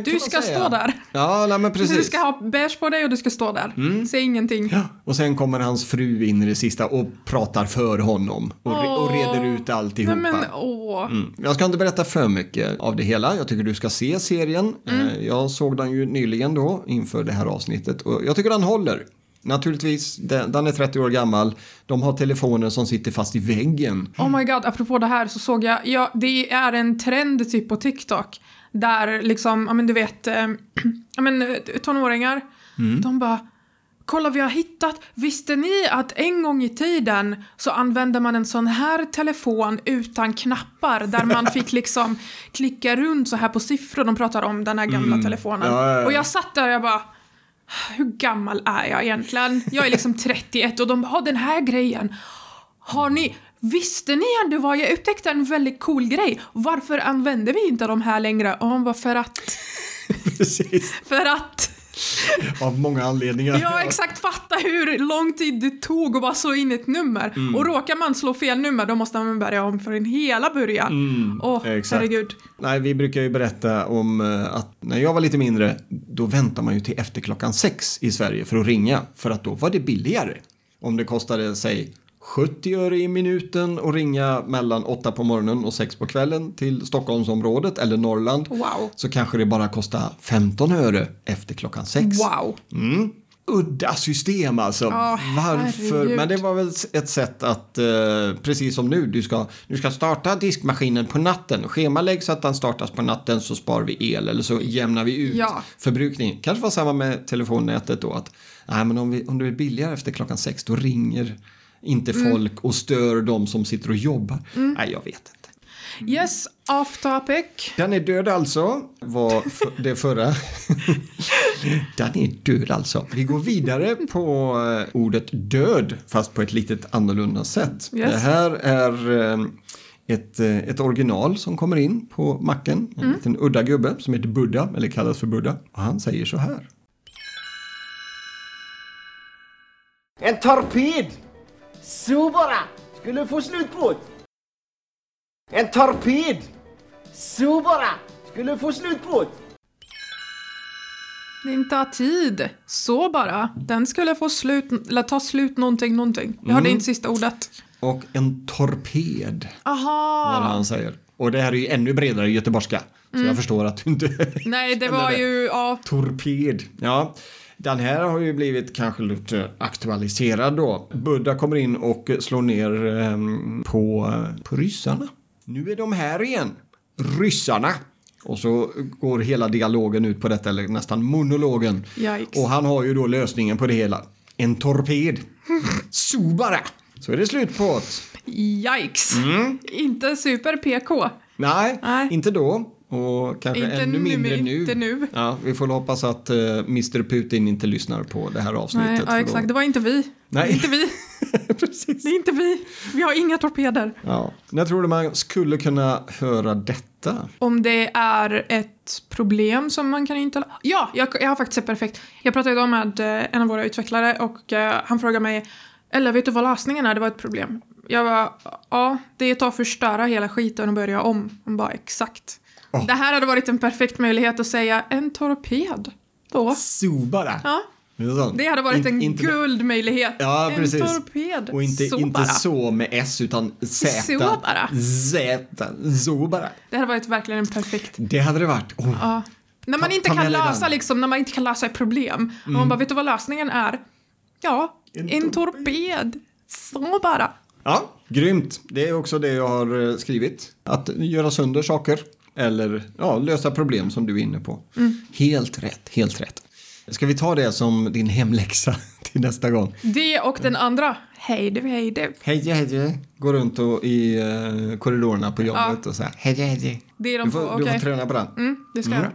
Du 0.05 0.21
ska 0.21 0.43
stå 0.43 0.69
där. 0.69 0.93
Ja, 1.13 1.47
nej, 1.49 1.59
men 1.59 1.73
precis. 1.73 1.91
Mm. 1.91 1.99
Du 1.99 2.05
ska 2.05 2.19
ha 2.19 2.41
beige 2.43 2.81
på 2.81 2.89
dig 2.89 3.05
och 3.05 3.11
du 3.11 3.17
ska 3.17 3.31
stå 3.31 3.53
där. 3.53 3.75
Säg 4.07 4.21
ingenting. 4.21 4.69
Ja, 4.73 4.83
och 5.05 5.17
sen 5.17 5.37
kommer 5.37 5.61
hans 5.61 5.85
fru 5.85 6.25
in 6.25 6.43
i 6.43 6.47
det 6.47 6.55
sista 6.55 6.87
och 6.87 7.07
pratar 7.25 7.65
för 7.65 7.99
honom 7.99 8.53
och, 8.63 8.73
re- 8.73 8.97
och 8.97 9.11
reder 9.13 9.45
ut 9.45 9.71
alltihopa. 9.71 10.15
Nej 10.15 10.33
men 10.33 10.45
åh. 10.55 11.05
Mm. 11.11 11.35
Jag 11.39 11.55
ska 11.55 11.65
inte 11.65 11.79
berätta 11.79 12.05
för 12.05 12.29
mycket 12.29 12.81
av 12.81 12.97
det 12.97 13.03
hela. 13.03 13.37
Jag 13.37 13.49
tycker 13.49 13.65
du 13.65 13.75
ska 13.75 13.91
se 13.91 14.21
serien. 14.21 14.75
Eh, 14.89 15.27
Jag 15.27 15.51
såg 15.51 15.77
den 15.77 15.91
ju 15.91 16.07
nyligen 16.07 16.55
då 16.55 16.85
inför 16.87 17.25
det 17.25 17.33
här 17.33 17.47
avsnittet 17.47 18.03
och 18.03 18.21
jag 18.27 18.37
tycker 18.37 18.51
den 18.51 18.63
håller. 18.63 19.03
Naturligtvis, 19.43 20.17
den, 20.17 20.53
den 20.53 20.67
är 20.67 20.73
30 20.73 20.99
år 21.01 21.11
gammal. 21.11 21.55
De 21.87 22.03
har 22.03 22.13
telefoner 22.13 22.71
som 22.71 22.87
sitter 22.87 23.11
fast 23.11 23.37
i 23.37 23.39
väggen. 23.39 24.15
Oh 24.19 24.39
my 24.39 24.45
god, 24.45 24.65
apropå 24.65 24.99
det 24.99 25.07
här 25.07 25.27
så 25.27 25.39
såg 25.39 25.65
jag, 25.65 25.79
ja, 25.87 26.11
det 26.15 26.53
är 26.53 26.73
en 26.73 26.99
trend 26.99 27.51
typ 27.51 27.69
på 27.69 27.77
TikTok 27.77 28.41
där 28.73 29.23
liksom, 29.23 29.67
ja 29.67 29.75
men 29.75 29.87
du 29.87 29.93
vet, 29.93 30.27
eh, 30.27 30.35
ja 31.17 31.23
men 31.23 31.43
eh, 31.43 31.57
tonåringar, 31.83 32.41
Mm. 32.79 33.01
de 33.01 33.19
bara 33.19 33.39
kolla 34.05 34.31
vi 34.31 34.41
har 34.41 34.49
hittat, 34.49 35.01
visste 35.15 35.57
ni 35.57 35.87
att 35.91 36.13
en 36.17 36.43
gång 36.43 36.63
i 36.63 36.69
tiden 36.69 37.45
så 37.57 37.71
använde 37.71 38.21
man 38.21 38.35
en 38.37 38.45
sån 38.47 38.67
här 38.67 39.05
telefon 39.05 39.81
utan 39.85 40.33
knappar 40.33 41.01
där 41.07 41.25
man 41.25 41.47
fick 41.47 41.73
liksom 41.81 42.19
klicka 42.53 42.97
runt 42.97 43.29
så 43.29 43.37
här 43.37 43.49
på 43.49 43.61
siffror, 43.61 44.05
de 44.05 44.17
pratar 44.17 44.43
om 44.43 44.65
den 44.65 44.79
här 44.79 44.87
gamla 44.87 45.19
telefonen. 45.23 45.63
Mm. 45.63 45.75
Ja, 45.75 45.91
ja, 45.91 46.01
ja. 46.01 46.07
Och 46.07 46.13
jag 46.13 46.27
satt 46.27 46.55
där 46.55 46.67
och 46.67 46.73
jag 46.73 46.83
bara 46.83 47.03
hur 47.97 48.05
gammal 48.05 48.63
är 48.67 48.87
jag 48.87 49.03
egentligen? 49.05 49.63
Jag 49.73 49.87
är 49.87 49.91
liksom 49.91 50.15
31 50.15 50.81
och 50.81 50.87
de 50.87 51.05
"Ah, 51.05 51.21
den 51.21 51.37
här 51.37 51.61
grejen. 51.61 52.15
Har 52.79 53.11
ni, 53.11 53.37
visste 53.61 54.17
ni 54.17 54.25
ändå 54.45 54.59
vad? 54.59 54.79
Jag 54.79 54.93
upptäckte 54.93 55.31
en 55.31 55.45
väldigt 55.45 55.81
cool 55.81 56.05
grej. 56.05 56.41
Varför 56.53 56.99
använder 56.99 57.53
vi 57.53 57.69
inte 57.69 57.87
de 57.87 58.03
här 58.03 58.21
längre? 58.21 58.55
Och 58.55 58.69
hon 58.69 58.85
bara, 58.85 58.95
för 58.95 59.17
att, 59.17 59.39
Precis. 60.39 60.93
för 61.07 61.27
att. 61.27 61.71
Av 62.61 62.79
många 62.81 63.03
anledningar. 63.05 63.59
Ja, 63.63 63.83
exakt. 63.83 64.19
Fatta 64.19 64.57
hur 64.63 64.99
lång 64.99 65.33
tid 65.33 65.61
det 65.61 65.71
tog 65.83 66.17
att 66.17 66.23
bara 66.23 66.35
slå 66.35 66.55
in 66.55 66.73
ett 66.73 66.87
nummer. 66.87 67.33
Mm. 67.37 67.55
Och 67.55 67.67
råkar 67.67 67.97
man 67.97 68.15
slå 68.15 68.35
fel 68.35 68.59
nummer, 68.59 68.87
då 68.87 68.95
måste 68.95 69.19
man 69.19 69.39
börja 69.39 69.65
om 69.65 69.81
från 69.81 70.05
hela 70.05 70.51
början. 70.55 71.41
Åh, 71.43 71.63
Mm, 71.67 71.79
exakt. 71.79 72.01
herregud. 72.03 72.31
Nej, 72.59 72.81
vi 72.81 72.95
brukar 72.95 73.21
ju 73.23 73.31
berätta 73.31 73.87
om 73.87 74.21
eh, 74.21 74.55
att 74.55 74.77
när 74.81 74.99
jag 74.99 75.15
var 75.15 75.21
lite 75.21 75.39
mindre, 75.39 75.77
då 75.89 76.27
väntar 76.27 76.63
man 76.63 76.75
ju 76.75 76.81
till 76.81 76.95
efter 76.99 77.21
klockan 77.21 77.53
sex 77.53 77.99
i 78.01 78.13
Sverige 78.13 78.45
för 78.45 78.57
att 78.57 78.67
ringa. 78.67 79.01
För 79.17 79.31
att 79.31 79.45
då 79.45 79.55
var 79.55 79.71
det 79.71 79.81
billigare. 79.81 80.37
Om 80.81 80.97
det 80.97 81.05
kostade, 81.05 81.57
säg 81.57 81.93
70 82.25 82.75
öre 82.75 82.99
i 82.99 83.09
minuten 83.09 83.79
att 83.79 83.95
ringa 83.95 84.43
mellan 84.47 84.85
8 84.85 85.13
på 85.13 85.23
morgonen 85.25 85.65
och 85.65 85.75
6 85.75 85.97
på 85.97 86.07
kvällen 86.07 86.53
till 86.53 86.87
Stockholmsområdet 86.87 87.79
eller 87.79 87.97
Norrland. 87.97 88.49
Wow. 88.49 88.91
Så 88.97 89.09
kanske 89.09 89.39
det 89.39 89.47
bara 89.47 89.69
kostar 89.69 90.13
15 90.21 90.73
öre 90.73 91.09
efter 91.25 91.55
klockan 91.55 91.87
6. 91.87 92.07
Wow. 92.19 92.57
Mm. 92.73 93.11
Udda 93.47 93.95
system 93.95 94.59
alltså. 94.59 94.85
Ja, 94.85 95.19
Varför? 95.37 95.83
herregud. 95.83 96.17
Men 96.17 96.29
det 96.29 96.37
var 96.37 96.55
väl 96.55 96.69
ett 96.93 97.09
sätt 97.09 97.43
att, 97.43 97.79
eh, 97.79 97.85
precis 98.43 98.75
som 98.75 98.89
nu, 98.89 99.07
du 99.07 99.23
ska, 99.23 99.47
du 99.69 99.77
ska 99.77 99.91
starta 99.91 100.37
diskmaskinen 100.37 101.07
på 101.07 101.19
natten. 101.19 101.69
Schemalägg 101.69 102.23
så 102.23 102.33
att 102.33 102.43
den 102.43 102.55
startas 102.55 102.91
på 102.91 103.03
natten 103.03 103.41
så 103.41 103.55
sparar 103.55 103.85
vi 103.85 104.13
el 104.13 104.29
eller 104.29 104.43
så 104.43 104.61
jämnar 104.63 105.05
vi 105.05 105.17
ut 105.17 105.35
Ja. 105.35 105.63
förbrukningen. 105.79 106.37
Kanske 106.43 106.63
var 106.63 106.71
samma 106.71 106.93
med 106.93 107.27
telefonnätet 107.27 108.01
då 108.01 108.13
att 108.13 108.31
nej, 108.69 108.85
men 108.85 108.99
om, 108.99 109.11
vi, 109.11 109.27
om 109.27 109.39
det 109.39 109.47
är 109.47 109.51
billigare 109.53 109.95
efter 109.95 110.13
klockan 110.13 110.37
sex 110.39 110.65
då 110.65 110.77
ringer 110.77 111.37
inte 111.83 112.11
Mm. 112.13 112.33
folk 112.33 112.65
och 112.65 112.75
stör 112.75 113.23
de 113.23 113.47
som 113.47 113.65
sitter 113.65 113.91
och 113.91 113.97
jobbar. 113.97 114.39
Nej, 114.55 114.91
jag 114.93 115.05
vet 115.05 115.15
inte. 115.15 116.13
Yes, 116.13 116.47
off 116.71 117.01
topic. 117.03 117.45
Den 117.77 117.93
är 117.93 118.01
död 118.01 118.29
alltså, 118.29 118.83
var 119.01 119.43
det 119.83 119.97
förra. 119.97 120.25
Den 121.97 122.19
är 122.19 122.27
död 122.43 122.71
alltså. 122.71 123.07
Vi 123.15 123.25
går 123.25 123.39
vidare 123.39 123.97
på 123.97 124.55
eh, 124.93 124.97
ordet 125.01 125.27
död, 125.33 125.95
fast 126.09 126.35
på 126.35 126.43
ett 126.43 126.53
litet 126.53 126.95
annorlunda 126.95 127.45
sätt. 127.45 127.91
Yes. 127.95 128.13
Det 128.13 128.19
här 128.19 128.51
är 128.51 129.21
eh, 129.33 129.47
ett, 130.07 130.41
eh, 130.41 130.59
ett 130.59 130.81
original 130.81 131.39
som 131.39 131.57
kommer 131.57 131.77
in 131.77 132.07
på 132.07 132.39
macken. 132.41 132.95
En 132.97 133.13
liten 133.13 133.37
udda 133.41 133.63
gubbe 133.63 133.95
som 133.99 134.15
heter 134.15 134.29
Buddha, 134.29 134.69
eller 134.77 134.89
kallas 134.89 135.19
för 135.19 135.27
Buddha. 135.27 135.57
Och 135.73 135.83
han 135.83 136.01
säger 136.01 136.25
så 136.25 136.37
här. 136.37 136.69
En 140.21 140.41
torped! 140.41 141.07
Så 141.83 142.31
bara! 142.31 142.59
Skulle 143.01 143.27
få 143.27 143.43
slut 143.43 143.67
på 143.73 143.93
det. 143.93 143.99
En 145.59 145.71
torped! 145.71 146.39
Så 147.15 147.61
bara! 147.61 147.89
Skulle 148.31 148.59
få 148.59 148.73
slut 148.73 148.99
på 149.11 149.23
det. 149.23 149.29
Det 151.45 151.65
tar 151.71 151.85
tid. 151.85 152.49
Så 152.67 153.11
bara. 153.11 153.49
Den 153.57 153.87
skulle 153.87 154.15
få 154.15 154.29
slut, 154.29 154.89
eller 154.89 155.03
ta 155.03 155.21
slut 155.21 155.57
någonting, 155.59 155.97
någonting. 155.97 156.39
Jag 156.47 156.55
hörde 156.55 156.71
inte 156.71 156.85
sista 156.85 157.09
ordet. 157.09 157.51
Och 157.81 158.03
en 158.13 158.47
torped, 158.47 159.49
vad 159.65 159.75
Aha! 159.75 160.41
han 160.43 160.65
säger. 160.65 160.95
Och 161.17 161.33
det 161.33 161.41
här 161.41 161.53
är 161.53 161.57
ju 161.57 161.67
ännu 161.67 161.93
bredare 161.93 162.31
göteborgska. 162.31 162.83
Så 163.15 163.23
jag 163.25 163.37
förstår 163.37 163.65
att 163.65 163.85
du 163.85 163.91
inte 163.91 164.33
Nej, 164.45 164.77
det 164.77 164.89
var 164.99 165.11
ju, 165.11 165.45
ja. 165.45 165.79
Torped. 165.85 166.63
Ja, 166.81 167.15
den 167.63 167.79
här 167.79 168.05
har 168.05 168.19
ju 168.19 168.33
blivit 168.33 168.77
kanske 168.77 169.03
lite 169.03 169.51
aktualiserad 169.59 170.57
då. 170.57 170.89
Buddha 170.93 171.35
kommer 171.35 171.57
in 171.57 171.77
och 171.77 172.11
slår 172.21 172.43
ner 172.43 172.87
ehm, 172.87 173.63
på, 173.67 174.15
på 174.45 174.57
ryssarna. 174.57 175.09
Nu 175.45 175.71
är 175.71 175.77
de 175.77 175.93
här 175.93 176.23
igen. 176.23 176.51
Ryssarna. 177.21 177.69
Och 178.25 178.39
så 178.39 178.71
går 179.01 179.19
hela 179.19 179.49
dialogen 179.49 180.05
ut 180.05 180.21
på 180.21 180.29
detta, 180.29 180.49
eller 180.49 180.69
nästan 180.69 181.05
monologen. 181.05 181.87
Yikes. 181.97 182.39
Och 182.43 182.49
han 182.49 182.65
har 182.65 182.83
ju 182.83 182.95
då 182.95 183.07
lösningen 183.07 183.59
på 183.59 183.67
det 183.67 183.75
hela. 183.75 184.07
En 184.37 184.55
torped. 184.55 185.21
Så 185.91 186.21
bara. 186.21 186.61
Så 187.01 187.13
är 187.13 187.17
det 187.17 187.27
slut 187.27 187.57
på 187.59 187.81
det. 188.25 188.33
Yikes! 188.33 189.17
Mm. 189.17 189.59
Inte 189.63 190.17
super 190.17 190.57
PK. 190.57 191.09
Nej, 191.37 191.79
Nej. 191.83 192.09
inte 192.11 192.31
då. 192.31 192.73
Och 192.93 193.43
kanske 193.43 193.65
Inte 193.65 193.83
ännu 193.83 193.99
nu, 193.99 193.99
mindre 193.99 194.37
nu. 194.37 194.61
inte 194.61 194.75
nu. 194.75 195.07
Ja, 195.13 195.37
vi 195.45 195.55
får 195.55 195.67
hoppas 195.67 196.05
att 196.05 196.31
uh, 196.31 196.37
Mr 196.59 197.03
Putin 197.03 197.49
inte 197.49 197.67
lyssnar 197.67 198.03
på 198.03 198.31
det 198.31 198.41
här 198.41 198.55
avsnittet. 198.55 198.91
Nej, 198.91 199.01
ja, 199.07 199.13
då- 199.13 199.19
exakt. 199.19 199.49
Det 199.49 199.55
var 199.55 199.63
inte 199.63 199.81
vi. 199.81 200.03
Nej. 200.29 200.53
Inte 200.53 200.69
vi. 200.69 200.89
Precis. 201.55 202.03
Det 202.03 202.09
är 202.09 202.17
inte 202.17 202.33
vi. 202.33 202.65
Vi 202.95 203.03
har 203.03 203.19
inga 203.19 203.39
torpeder. 203.39 203.93
Ja. 204.03 204.33
När 204.51 204.65
tror 204.65 204.83
du 204.83 204.89
man 204.89 205.15
skulle 205.15 205.57
kunna 205.57 206.03
höra 206.09 206.55
detta? 206.55 207.29
Om 207.39 207.63
det 207.63 207.91
är 207.95 208.47
ett 208.49 209.03
problem 209.09 209.71
som 209.71 209.91
man 209.91 210.07
kan 210.07 210.17
inte... 210.17 210.43
Ja, 210.63 210.91
jag, 210.95 211.09
jag 211.21 211.29
har 211.29 211.37
faktiskt 211.37 211.59
ett 211.59 211.67
perfekt. 211.67 212.01
Jag 212.23 212.35
pratade 212.35 212.53
idag 212.53 212.69
med 212.69 213.01
eh, 213.01 213.27
en 213.33 213.43
av 213.43 213.49
våra 213.49 213.65
utvecklare 213.65 214.19
och 214.19 214.53
eh, 214.53 214.75
han 214.85 214.99
frågade 214.99 215.21
mig 215.21 215.45
eller 215.91 216.13
vet 216.13 216.25
du 216.25 216.31
vad 216.31 216.45
lösningen 216.45 216.87
är? 216.87 216.95
Det 216.95 217.01
var 217.01 217.09
ett 217.09 217.19
problem. 217.19 217.61
Jag 217.89 218.05
var 218.05 218.33
ja, 218.71 218.99
det 219.17 219.25
är 219.25 219.49
att 219.49 219.57
förstöra 219.57 220.05
hela 220.05 220.29
skiten 220.29 220.69
och 220.69 220.75
börja 220.75 221.01
om. 221.01 221.39
Hon 221.45 221.57
bara, 221.57 221.71
exakt. 221.71 222.41
Åh. 222.73 222.87
Det 222.87 222.93
här 222.93 223.13
hade 223.13 223.27
varit 223.27 223.49
en 223.49 223.59
perfekt 223.59 223.99
möjlighet 223.99 224.41
att 224.41 224.47
säga 224.47 224.85
en 224.91 225.11
torped. 225.11 225.91
Då. 226.31 226.55
Så 226.55 226.91
bara. 226.91 227.41
Ja, 227.45 227.63
Det, 228.35 228.47
hade 228.47 228.63
varit 228.63 228.87
en 228.87 229.03
inte, 229.03 229.23
guldmöjlighet. 229.25 230.15
Ja, 230.19 230.51
en 230.51 230.57
precis. 230.57 230.81
torped. 230.81 231.51
Och 231.53 231.63
inte 231.63 231.87
så 231.87 231.99
inte 231.99 232.25
så 232.25 232.71
med 232.71 232.89
S 232.91 233.21
utan 233.21 233.53
Z. 233.61 234.03
Så 234.03 234.19
bara. 234.19 234.69
Z. 235.13 235.47
Så 236.05 236.27
bara. 236.27 236.49
Det 236.71 236.77
hade 236.77 236.89
varit 236.89 237.09
verkligen 237.09 237.39
en 237.39 237.47
perfekt 237.47 237.95
Det 237.97 238.19
hade 238.19 238.39
det 238.39 238.47
varit. 238.47 238.73
Oh. 238.79 238.95
Ja. 239.01 239.23
När 239.67 239.79
man 239.79 239.89
Ta- 239.91 239.95
inte 239.97 240.09
ta 240.09 240.15
kan 240.15 240.33
lösa 240.33 240.69
liksom, 240.69 241.01
när 241.01 241.09
man 241.09 241.19
inte 241.19 241.33
kan 241.33 241.45
lösa 241.45 241.67
ett 241.67 241.75
problem. 241.75 242.33
Och 242.45 242.51
man 242.51 242.69
bara, 242.69 242.79
vet 242.79 242.89
du 242.89 242.95
vad 242.95 243.05
lösningen 243.05 243.51
är? 243.51 243.81
Ja, 244.41 244.75
en, 244.95 245.09
En 245.09 245.31
torped. 245.31 246.21
Så 246.49 246.99
bara. 247.03 247.33
Ja, 247.65 247.91
grymt. 248.09 248.61
Det 248.65 248.89
är 248.89 248.93
också 248.93 249.19
det 249.19 249.33
jag 249.33 249.49
har 249.49 249.91
eh, 249.91 249.97
skrivit. 249.97 250.53
Att 250.65 250.89
göra 250.89 251.31
sönder 251.31 251.63
saker 251.63 252.01
eller 252.37 252.83
ja, 252.99 253.19
lösa 253.19 253.51
problem 253.51 253.91
som 253.91 254.07
du 254.07 254.19
är 254.19 254.23
inne 254.23 254.41
på. 254.41 254.61
Mm. 254.77 254.95
Helt 255.13 255.63
rätt, 255.63 255.89
helt 255.93 256.21
rätt. 256.21 256.43
Ska 256.89 257.07
vi 257.07 257.15
ta 257.15 257.35
det 257.35 257.53
som 257.53 257.93
din 257.93 258.07
hemläxa 258.07 258.77
till 259.03 259.21
nästa 259.21 259.51
gång? 259.51 259.75
Det 259.83 260.21
och 260.21 260.39
den 260.43 260.57
andra. 260.57 260.97
Hej 261.17 261.51
du, 261.51 261.61
hej 261.61 261.91
du. 261.91 262.13
Hej, 262.23 262.51
hej, 262.51 262.99
Gå 263.19 263.33
runt 263.33 263.59
och 263.59 263.85
i 263.85 264.21
eh, 264.21 264.79
korridorerna 264.79 265.33
på 265.33 265.43
jobbet 265.43 265.87
och 265.87 265.95
säga 265.97 266.13
hej, 266.17 266.35
hej. 266.35 266.83
Det 266.97 267.15
är 267.15 267.19
de 267.19 267.25
Du 267.25 267.31
får, 267.31 267.41
du 267.41 267.47
okej. 267.47 267.73
får 267.73 267.81
träna 267.81 268.07
på 268.07 268.13
den. 268.13 268.27
Mm, 268.37 268.57
det 268.75 268.83
ska 268.83 268.93
jag 268.93 269.01
göra. 269.01 269.13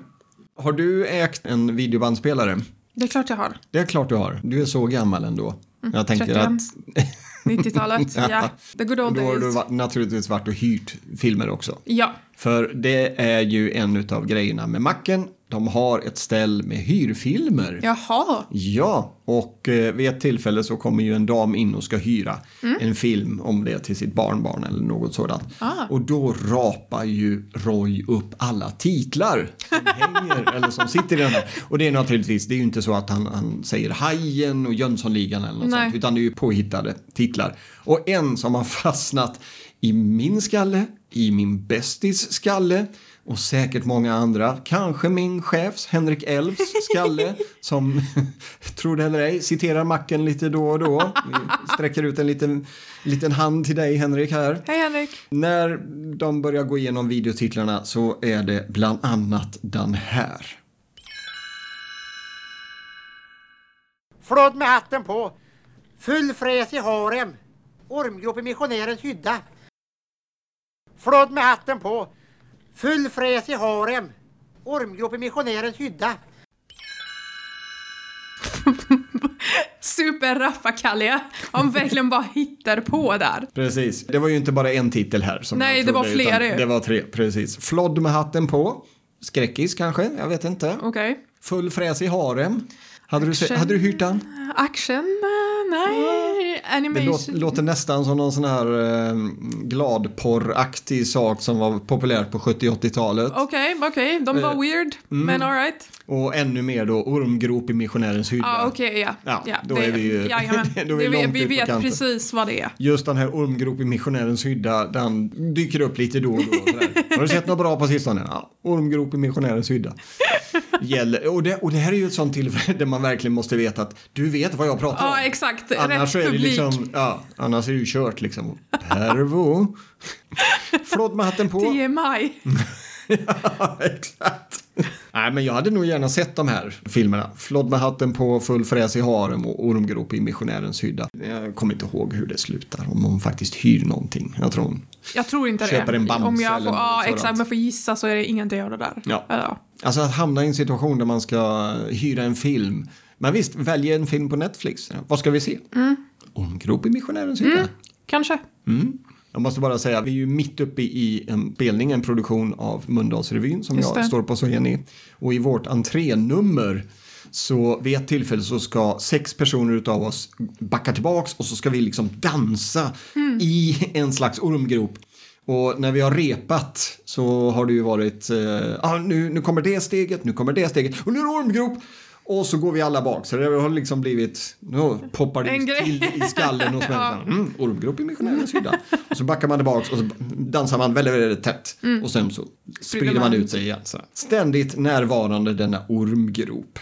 Har 0.57 0.71
du 0.71 1.07
ägt 1.07 1.45
en 1.45 1.75
videobandspelare? 1.75 2.59
Det 2.93 3.03
är 3.03 3.07
klart 3.07 3.29
jag 3.29 3.37
har. 3.37 3.57
Det 3.71 3.79
är 3.79 3.85
klart 3.85 4.09
du 4.09 4.15
har. 4.15 4.39
Du 4.43 4.61
är 4.61 4.65
så 4.65 4.85
gammal 4.85 5.23
ändå. 5.23 5.55
Jag 5.93 6.07
tänker 6.07 6.25
31. 6.25 6.45
att 6.45 6.59
90-talet, 7.47 8.15
ja. 8.29 8.49
The 8.77 8.83
good 8.83 8.99
old 8.99 9.15
då 9.15 9.21
har 9.21 9.35
du 9.35 9.51
days. 9.51 9.69
naturligtvis 9.69 10.29
varit 10.29 10.47
och 10.47 10.53
hyrt 10.53 10.95
filmer 11.17 11.49
också. 11.49 11.77
Ja. 11.83 12.13
För 12.37 12.71
det 12.73 13.21
är 13.21 13.41
ju 13.41 13.71
en 13.71 14.07
av 14.09 14.25
grejerna 14.25 14.67
med 14.67 14.81
macken. 14.81 15.27
De 15.49 15.67
har 15.67 15.99
ett 15.99 16.17
ställ 16.17 16.63
med 16.63 16.77
hyrfilmer. 16.77 17.79
Jaha. 17.83 18.43
Ja, 18.51 19.13
och 19.25 19.69
eh, 19.69 19.93
vid 19.93 20.09
ett 20.09 20.19
tillfälle 20.21 20.63
så 20.63 20.77
kommer 20.77 21.03
ju 21.03 21.13
en 21.15 21.25
dam 21.25 21.55
in 21.55 21.75
och 21.75 21.83
ska 21.83 21.97
hyra 21.97 22.35
Mm. 22.63 22.77
en 22.81 22.95
film 22.95 23.41
om 23.41 23.63
det 23.65 23.79
till 23.79 23.95
sitt 23.95 24.13
barnbarn 24.13 24.63
eller 24.63 24.83
något 24.83 25.13
sådant. 25.15 25.43
Ah. 25.59 25.71
Och 25.89 26.01
då 26.01 26.35
rapar 26.45 27.03
ju 27.03 27.49
Roy 27.53 28.03
upp 28.07 28.35
alla 28.37 28.71
titlar 28.71 29.49
som 29.69 29.77
hänger 29.85 30.53
eller 30.55 30.69
som 30.69 30.87
sitter 30.87 31.17
i 31.17 31.21
den 31.21 31.31
här. 31.31 31.43
Och 31.69 31.77
det 31.77 31.87
är 31.87 31.91
naturligtvis, 31.91 32.47
det 32.47 32.53
är 32.53 32.57
ju 32.57 32.63
inte 32.63 32.81
så 32.81 32.93
att 32.93 33.09
han, 33.09 33.27
han 33.27 33.63
säger 33.63 33.89
Hajen 33.89 34.67
och 34.67 34.73
Jönssonligan 34.73 35.43
eller 35.43 35.59
något 35.59 35.69
Nej. 35.69 35.85
sånt, 35.85 35.95
utan 35.95 36.13
det 36.13 36.19
är 36.19 36.23
ju 36.23 36.31
påhittade 36.31 36.95
titlar. 37.13 37.55
Och 37.75 38.09
en 38.09 38.37
som 38.37 38.55
har 38.55 38.63
fastnat 38.63 39.39
i 39.81 39.93
min 39.93 40.41
skalle, 40.41 40.85
i 41.11 41.31
min 41.31 41.65
bästis 41.67 42.31
skalle 42.31 42.85
och 43.27 43.39
säkert 43.39 43.85
många 43.85 44.13
andra. 44.13 44.57
Kanske 44.63 45.09
min 45.09 45.41
chefs, 45.41 45.87
Henrik 45.87 46.23
Elfs 46.23 46.73
skalle, 46.91 47.35
som, 47.61 48.01
tror 48.75 48.95
det 48.95 49.03
eller 49.03 49.19
ej, 49.19 49.41
citerar 49.41 49.83
macken 49.83 50.25
lite 50.25 50.49
då 50.49 50.69
och 50.69 50.79
då. 50.79 51.11
Vi 51.27 51.73
sträcker 51.73 52.03
ut 52.03 52.19
en 52.19 52.27
liten, 52.27 52.65
liten 53.03 53.31
hand 53.31 53.65
till 53.65 53.75
dig, 53.75 53.95
Henrik, 53.95 54.31
här. 54.31 54.63
Hej 54.67 54.79
Henrik. 54.79 55.09
När 55.29 55.77
de 56.15 56.41
börjar 56.41 56.63
gå 56.63 56.77
igenom 56.77 57.07
videotitlarna 57.07 57.85
så 57.85 58.17
är 58.21 58.43
det 58.43 58.69
bland 58.69 58.99
annat 59.01 59.57
den 59.61 59.93
här. 59.93 60.59
Flådd 64.21 64.55
med 64.55 64.67
hatten 64.67 65.03
på. 65.03 65.31
Full 65.99 66.33
fräs 66.33 66.73
i 66.73 66.77
harem. 66.77 67.33
Ormgrop 67.87 68.37
i 68.37 68.41
missionärens 68.41 69.01
hydda. 69.01 69.37
Flådd 70.97 71.31
med 71.31 71.43
hatten 71.43 71.79
på. 71.79 72.07
Full 72.77 73.09
fräs 73.09 73.49
i 73.49 73.53
harem. 73.53 74.09
Ormgrop 74.63 75.13
i 75.13 75.17
missionärens 75.17 75.77
hydda. 75.77 76.13
Superrappakalja. 79.81 81.19
Han 81.51 81.71
verkligen 81.71 82.09
bara 82.09 82.25
hittar 82.33 82.81
på 82.81 83.17
där. 83.17 83.47
Precis. 83.53 84.07
Det 84.07 84.19
var 84.19 84.27
ju 84.27 84.35
inte 84.35 84.51
bara 84.51 84.73
en 84.73 84.91
titel 84.91 85.23
här. 85.23 85.41
Som 85.41 85.59
Nej, 85.59 85.77
jag 85.77 85.85
det 85.85 85.91
var 85.91 86.03
trodde, 86.03 86.15
flera 86.23 86.45
ju. 86.45 86.55
Det 86.55 86.65
var 86.65 86.79
tre, 86.79 87.01
precis. 87.01 87.57
Flodd 87.57 88.01
med 88.01 88.11
hatten 88.11 88.47
på. 88.47 88.85
Skräckis 89.21 89.75
kanske, 89.75 90.09
jag 90.17 90.27
vet 90.27 90.43
inte. 90.43 90.77
Okej. 90.81 91.19
Full 91.41 91.71
fräs 91.71 92.01
i 92.01 92.07
harem. 92.07 92.67
Hade 93.07 93.25
du, 93.25 93.55
hade 93.55 93.73
du 93.73 93.79
hyrt 93.79 93.99
den? 93.99 94.21
Action? 94.55 95.21
eh, 95.73 96.56
Nej. 96.71 96.81
Det 96.81 96.87
Animation? 96.87 97.05
låter, 97.05 97.31
låter 97.33 97.61
nästan 97.61 98.05
som 98.05 98.17
någon 98.17 98.31
sån 98.31 98.43
här 98.45 98.65
eh, 99.09 99.15
gladporraktig 99.63 101.07
sak 101.07 101.41
som 101.41 101.59
var 101.59 101.79
populärt 101.79 102.31
på 102.31 102.39
70-80-talet. 102.39 103.31
Okej, 103.35 103.75
okej. 103.81 104.19
De 104.19 104.41
var 104.41 104.51
Eh, 104.53 104.59
weird, 104.61 104.95
mm. 105.11 105.25
men 105.25 105.41
alright. 105.41 105.89
Och 106.05 106.35
ännu 106.35 106.61
mer 106.61 106.85
då 106.85 106.93
ormgrop 107.03 107.69
i 107.69 107.73
missionärens 107.73 108.33
hydda. 108.33 108.47
Ja, 108.47 108.65
okej, 108.67 109.07
ja. 109.25 109.41
Ja, 109.45 109.55
då 109.63 109.75
är 109.77 109.91
vi 109.91 110.01
ju- 110.01 110.27
jajamän. 110.29 110.67
då 110.87 110.93
är 110.93 110.97
vi 110.97 111.03
Det- 111.07 111.09
långt 111.11 111.35
vi 111.35 111.41
på 111.43 111.49
vet 111.49 111.65
kanten. 111.65 111.81
precis 111.81 112.33
vad 112.33 112.47
det 112.47 112.61
är. 112.61 112.69
Just 112.77 113.05
den 113.05 113.17
här 113.17 113.27
ormgrop 113.35 113.79
i 113.79 113.85
missionärens 113.85 114.45
hydda, 114.45 114.87
den 114.87 115.29
dyker 115.53 115.81
upp 115.81 115.97
lite 115.97 116.19
då 116.19 116.33
och 116.33 116.43
då. 116.43 116.51
Har 117.15 117.21
du 117.21 117.27
sett 117.27 117.47
något 117.47 117.57
bra 117.57 117.75
på 117.79 117.87
sistone? 117.87 118.21
Ja, 118.29 118.51
ormgrop 118.63 119.13
i 119.13 119.17
missionärens 119.17 119.71
hydda. 119.71 119.93
Gäller, 120.81 121.27
och, 121.33 121.43
det, 121.43 121.55
och 121.55 121.71
det 121.71 121.77
här 121.77 121.91
är 121.91 121.97
ju 121.97 122.07
ett 122.07 122.13
sånt 122.13 122.33
tillfälle 122.33 122.77
där 122.79 122.85
man 122.85 123.01
verkligen 123.01 123.33
måste 123.33 123.55
veta 123.57 123.81
att 123.81 123.95
du 124.13 124.29
vet 124.29 124.53
vad 124.55 124.67
jag 124.67 124.79
pratar 124.79 125.05
om. 125.07 125.13
Ja, 125.17 125.23
exakt. 125.25 125.71
Annars 125.77 126.15
Rätt 126.15 126.25
är 126.25 126.31
det 126.31 126.37
publik. 126.37 126.56
Liksom, 126.65 126.89
ja, 126.93 127.21
annars 127.35 127.67
är 127.67 127.71
det 127.73 127.79
ju 127.79 127.85
kört 127.85 128.21
liksom. 128.21 128.57
Pervo. 128.89 129.75
Flådd 130.85 131.15
med 131.15 131.25
hatten 131.25 131.49
på. 131.49 131.59
TMI. 131.59 132.31
Ja, 133.09 133.77
exakt. 133.81 134.63
Nej, 135.13 135.31
men 135.31 135.45
jag 135.45 135.53
hade 135.53 135.71
nog 135.71 135.85
gärna 135.85 136.09
sett 136.09 136.35
de 136.35 136.47
här 136.47 136.75
filmerna. 136.85 137.29
Flodd 137.35 137.69
med 137.69 137.79
hatten 137.79 138.13
på, 138.13 138.39
full 138.39 138.65
fräs 138.65 138.95
i 138.95 139.01
harem 139.01 139.45
och 139.45 139.65
ormgrop 139.65 140.13
i 140.13 140.21
missionärens 140.21 140.83
hydda. 140.83 141.09
Jag 141.27 141.55
kommer 141.55 141.73
inte 141.73 141.85
ihåg 141.85 142.13
hur 142.13 142.25
det 142.25 142.37
slutar, 142.37 142.87
om 142.91 143.03
hon 143.03 143.19
faktiskt 143.19 143.55
hyr 143.55 143.85
någonting. 143.85 144.35
Jag 144.39 144.51
tror 144.51 144.63
hon... 144.63 144.85
Jag 145.15 145.27
tror 145.27 145.47
inte 145.47 145.67
Köper 145.67 145.91
det. 145.91 145.97
en 145.97 146.05
Bamse 146.05 146.25
Om 146.27 146.35
jag 146.35 146.63
får, 146.63 146.73
ja, 146.73 147.01
sådant. 147.03 147.15
exakt. 147.15 147.31
Om 147.33 147.37
jag 147.39 147.47
får 147.47 147.57
gissa 147.57 147.95
så 147.95 148.07
är 148.07 148.15
det 148.15 148.25
ingenting 148.25 148.63
av 148.63 148.69
det 148.69 148.77
där. 148.77 149.01
Ja. 149.05 149.25
ja. 149.27 149.59
Alltså 149.83 150.01
att 150.01 150.15
hamna 150.15 150.43
i 150.43 150.47
en 150.47 150.55
situation 150.55 150.97
där 150.97 151.05
man 151.05 151.21
ska 151.21 151.71
hyra 151.89 152.23
en 152.23 152.35
film. 152.35 152.89
Men 153.17 153.33
visst, 153.33 153.55
välja 153.55 153.95
en 153.95 154.07
film 154.07 154.29
på 154.29 154.35
Netflix. 154.35 154.91
Vad 155.07 155.19
ska 155.19 155.31
vi 155.31 155.39
se? 155.39 155.59
Mm. 155.75 155.95
Ormgrop 156.33 156.85
i 156.85 156.89
missionärens 156.89 157.41
hydda. 157.41 157.69
Kanske. 158.05 158.37
Jag 159.31 159.41
måste 159.41 159.59
bara 159.59 159.79
säga, 159.79 160.01
vi 160.01 160.11
är 160.11 160.15
ju 160.15 160.25
mitt 160.25 160.59
uppe 160.59 160.81
i 160.81 161.25
en 161.27 161.53
spelning, 161.55 161.91
en 161.91 162.01
produktion 162.01 162.53
av 162.57 162.83
Mölndalsrevyn 162.87 163.63
som 163.63 163.79
jag 163.79 164.05
står 164.05 164.23
på 164.23 164.35
så 164.35 164.45
är 164.47 164.79
Och 165.11 165.33
i 165.33 165.39
vårt 165.39 165.67
entrénummer 165.67 166.83
så 167.31 167.79
vid 167.79 167.97
ett 167.97 168.07
tillfälle 168.07 168.41
så 168.41 168.59
ska 168.59 168.97
sex 168.99 169.33
personer 169.33 169.73
utav 169.73 170.03
oss 170.03 170.29
backa 170.59 170.93
tillbaks 170.93 171.33
och 171.33 171.45
så 171.45 171.55
ska 171.55 171.69
vi 171.69 171.81
liksom 171.81 172.09
dansa 172.19 172.91
Hmm. 173.13 173.39
i 173.41 173.77
en 173.93 174.13
slags 174.13 174.39
ormgrop. 174.39 174.99
Och 175.45 175.79
när 175.81 175.91
vi 175.91 176.01
har 176.01 176.11
repat 176.11 176.99
så 177.05 177.51
har 177.51 177.65
det 177.65 177.73
ju 177.73 177.81
varit, 177.81 178.29
eh, 178.29 178.79
ah, 178.79 178.97
nu, 178.97 179.29
nu 179.29 179.41
kommer 179.41 179.61
det 179.61 179.81
steget, 179.81 180.23
nu 180.23 180.33
kommer 180.33 180.53
det 180.53 180.69
steget 180.69 180.95
och 181.05 181.13
nu 181.13 181.19
är 181.19 181.23
det 181.23 181.29
ormgrop. 181.29 181.77
Och 182.29 182.45
så 182.45 182.57
går 182.57 182.71
vi 182.71 182.81
alla 182.81 183.01
bak, 183.01 183.25
så 183.25 183.37
det 183.37 183.45
har 183.45 183.69
liksom 183.69 184.01
blivit, 184.01 184.55
nu 184.59 184.99
poppar 185.11 185.43
det 185.43 185.83
till 185.83 186.03
i 186.03 186.21
skallen 186.29 186.73
hos 186.73 186.83
Ja. 186.89 187.21
Mm, 187.27 187.53
ormgrop 187.57 187.99
i 187.99 188.03
missionärens 188.03 188.55
hydda. 188.55 188.79
Och 189.09 189.17
så 189.17 189.23
backar 189.23 189.47
man 189.47 189.57
tillbaks 189.57 189.91
och 189.91 189.97
så 189.97 190.09
dansar 190.37 190.77
man 190.77 190.93
väldigt, 190.93 191.13
väldigt 191.13 191.43
tätt. 191.43 191.77
Mm. 191.83 192.03
Och 192.03 192.11
sen 192.11 192.31
så 192.31 192.45
sprider 192.81 193.13
man 193.13 193.21
man 193.23 193.33
ut 193.33 193.49
sig 193.49 193.61
igen. 193.61 193.79
Så. 193.83 194.01
Ständigt 194.13 194.77
närvarande 194.77 195.53
denna 195.53 195.85
ormgrop. 195.89 196.79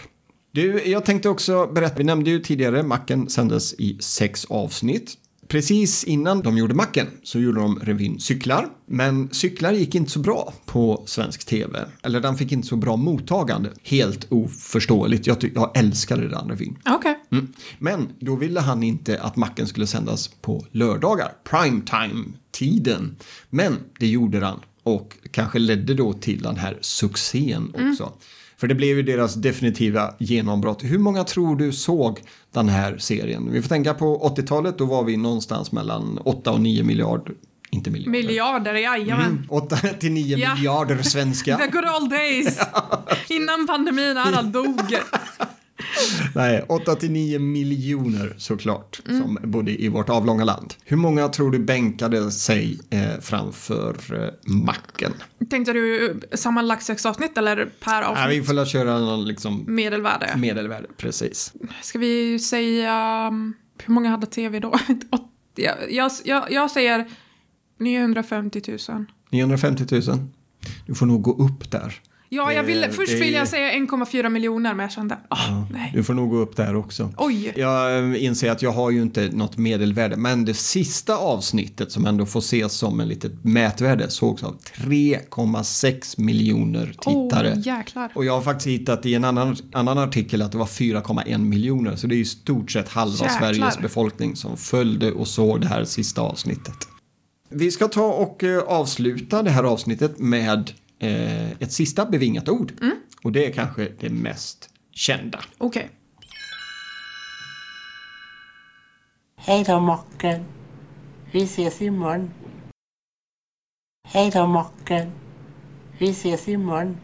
Du, 0.52 0.82
jag 0.86 1.04
tänkte 1.04 1.28
också 1.28 1.66
berätta, 1.66 1.94
vi 1.98 2.04
nämnde 2.04 2.30
ju 2.30 2.38
tidigare, 2.40 2.82
Macken 2.82 3.28
sändes 3.28 3.74
i 3.74 3.98
sex 4.00 4.44
avsnitt. 4.44 5.14
Precis 5.48 6.04
innan 6.04 6.42
de 6.42 6.58
gjorde 6.58 6.74
Macken 6.74 7.06
så 7.22 7.40
gjorde 7.40 7.60
de 7.60 7.78
revyn 7.78 8.20
Cyklar. 8.20 8.68
Men 8.86 9.28
Cyklar 9.32 9.72
gick 9.72 9.94
inte 9.94 10.10
så 10.10 10.18
bra 10.18 10.54
på 10.66 11.02
svensk 11.06 11.44
tv. 11.44 11.86
Eller 12.02 12.20
den 12.20 12.36
fick 12.36 12.52
inte 12.52 12.68
så 12.68 12.76
bra 12.76 12.96
mottagande. 12.96 13.70
Helt 13.82 14.26
oförståeligt. 14.32 15.26
Jag, 15.26 15.50
jag 15.54 15.76
älskade 15.78 16.28
den 16.28 16.48
revyn. 16.48 16.78
Okej. 16.88 17.18
Mm. 17.32 17.52
Men 17.78 18.08
då 18.18 18.36
ville 18.36 18.60
han 18.60 18.82
inte 18.82 19.20
att 19.20 19.36
Macken 19.36 19.66
skulle 19.66 19.86
sändas 19.86 20.28
på 20.28 20.66
lördagar, 20.72 21.32
primetime-tiden. 21.44 23.16
Men 23.50 23.76
det 23.98 24.06
gjorde 24.06 24.46
han 24.46 24.60
och 24.82 25.16
kanske 25.30 25.58
ledde 25.58 25.94
då 25.94 26.12
till 26.12 26.42
den 26.42 26.56
här 26.56 26.78
succén 26.80 27.72
också. 27.74 28.12
För 28.58 28.66
det 28.66 28.74
blev 28.74 28.96
ju 28.96 29.02
deras 29.02 29.34
definitiva 29.34 30.14
genombrott. 30.18 30.84
Hur 30.84 30.98
många 30.98 31.24
tror 31.24 31.56
du 31.56 31.72
såg 31.72 32.20
den 32.52 32.68
här 32.68 32.98
serien? 32.98 33.52
Vi 33.52 33.62
får 33.62 33.68
tänka 33.68 33.94
på 33.94 34.34
80-talet, 34.36 34.78
då 34.78 34.84
var 34.84 35.04
vi 35.04 35.16
någonstans 35.16 35.72
mellan 35.72 36.18
8 36.24 36.52
och 36.52 36.60
9 36.60 36.84
miljarder. 36.84 37.34
Inte 37.70 37.90
miljarder. 37.90 38.10
Miljarder, 38.10 38.74
jajamän. 38.74 39.26
Mm, 39.26 39.44
8 39.48 39.76
till 39.76 40.12
9 40.12 40.36
Ja. 40.38 40.54
miljarder 40.54 41.02
svenska. 41.02 41.56
The 41.58 41.66
good 41.66 41.84
old 42.00 42.10
days. 42.10 42.60
Innan 43.28 43.66
pandemin 43.66 44.16
alla 44.16 44.42
dog. 44.42 44.94
Nej, 46.34 46.64
8 46.68 46.94
till 46.94 47.10
9 47.10 47.38
miljoner 47.38 48.34
såklart 48.38 49.00
Mm. 49.08 49.22
som 49.22 49.50
bodde 49.50 49.82
i 49.82 49.88
vårt 49.88 50.08
avlånga 50.08 50.44
land. 50.44 50.74
Hur 50.84 50.96
många 50.96 51.28
tror 51.28 51.50
du 51.50 51.58
bänkade 51.58 52.30
sig 52.30 52.78
eh, 52.90 53.20
framför 53.20 53.96
eh, 54.24 54.52
macken? 54.54 55.12
Tänkte 55.50 55.72
du 55.72 56.20
sammanlagt 56.34 56.82
sex 56.82 57.06
avsnitt 57.06 57.38
eller 57.38 57.56
per 57.80 57.92
Nej, 58.00 58.04
avsnitt? 58.04 58.40
vi 58.42 58.46
får 58.46 58.54
väl 58.54 58.66
köra 58.66 58.98
någon 58.98 59.24
liksom 59.24 59.64
Medelvärde. 59.66 60.32
medelvärde, 60.36 60.88
precis. 60.96 61.52
Ska 61.82 61.98
vi 61.98 62.38
säga... 62.38 63.26
um, 63.32 63.54
Hur 63.84 63.94
många 63.94 64.10
hade 64.10 64.26
tv 64.26 64.60
då? 64.60 64.68
Åt- 65.10 65.30
jag, 65.54 65.76
jag, 65.92 66.10
jag, 66.24 66.50
jag 66.52 66.70
säger 66.70 67.06
950 67.78 68.62
000. 68.88 69.04
950 69.30 69.84
000. 69.90 70.02
Du 70.86 70.94
får 70.94 71.06
nog 71.06 71.22
gå 71.22 71.32
upp 71.44 71.70
där. 71.70 71.94
Ja, 72.28 72.52
jag 72.52 72.62
ville, 72.62 72.86
Det- 72.86 72.92
först 72.92 73.12
det- 73.12 73.18
ville 73.20 73.36
jag 73.38 73.48
säga 73.48 73.72
1,4 73.72 74.28
miljoner 74.28 74.74
men 74.74 74.82
jag 74.84 74.92
kände, 74.92 75.18
ah, 75.30 75.64
nej. 75.72 75.90
Du 75.94 76.04
får 76.04 76.14
nog 76.14 76.30
gå 76.30 76.36
upp 76.36 76.56
där 76.56 76.76
också. 76.76 77.12
Oj. 77.16 77.52
Jag 77.56 77.98
eh, 78.14 78.24
inser 78.24 78.50
att 78.50 78.62
jag 78.62 78.70
har 78.72 78.90
ju 78.90 79.02
inte 79.02 79.28
något 79.32 79.56
medelvärde, 79.56 80.16
men 80.16 80.44
det 80.44 80.54
sista 80.54 81.16
avsnittet 81.16 81.92
som 81.92 82.06
ändå 82.06 82.26
får 82.26 82.40
ses 82.40 82.72
som 82.72 83.00
en 83.00 83.08
litet 83.08 83.44
mätvärde 83.44 84.10
sågs 84.10 84.42
av 84.42 84.56
3,6 84.76 86.20
miljoner 86.20 86.86
tittare. 86.86 87.52
Åh, 87.56 87.60
jäklar. 87.66 88.12
Och 88.14 88.24
jag 88.24 88.32
har 88.32 88.40
faktiskt 88.42 88.66
hittat 88.66 89.06
i 89.06 89.14
en 89.14 89.24
annan, 89.24 89.56
annan 89.72 89.98
artikel 89.98 90.42
att 90.42 90.52
det 90.52 90.58
var 90.58 90.66
4,1 90.66 91.38
miljoner. 91.38 91.96
Så 91.96 92.06
det 92.06 92.14
är 92.14 92.18
i 92.18 92.24
stort 92.24 92.70
sett 92.70 92.88
halva 92.88 93.14
Jäklar. 93.24 93.38
Sveriges 93.52 93.78
befolkning 93.78 94.36
som 94.36 94.56
följde 94.56 95.12
och 95.12 95.28
såg 95.28 95.60
det 95.60 95.66
här 95.68 95.84
sista 95.84 96.20
avsnittet. 96.22 96.74
Vi 97.50 97.70
ska 97.70 97.88
ta 97.88 98.06
och 98.06 98.44
eh, 98.44 98.58
avsluta 98.62 99.42
det 99.42 99.50
här 99.50 99.64
avsnittet 99.64 100.18
med 100.18 100.70
eh, 100.98 101.50
ett 101.52 101.72
sista 101.72 102.06
bevingat 102.06 102.48
ord. 102.48 102.72
Mm. 102.80 102.96
Och 103.22 103.32
det 103.32 103.46
är 103.46 103.52
kanske 103.52 103.88
det 104.00 104.10
mest 104.10 104.68
kända. 104.92 105.40
Okej. 105.58 105.90
Hej 109.36 109.64
då 109.66 109.80
Mocken. 109.80 110.44
Vi 111.32 111.42
ses 111.42 111.82
imorgon. 111.82 112.30
Hej 114.08 114.30
då 114.34 114.46
Mocken. 114.46 115.12
Vi 115.98 116.10
ses 116.10 116.48
imorgon. 116.48 116.96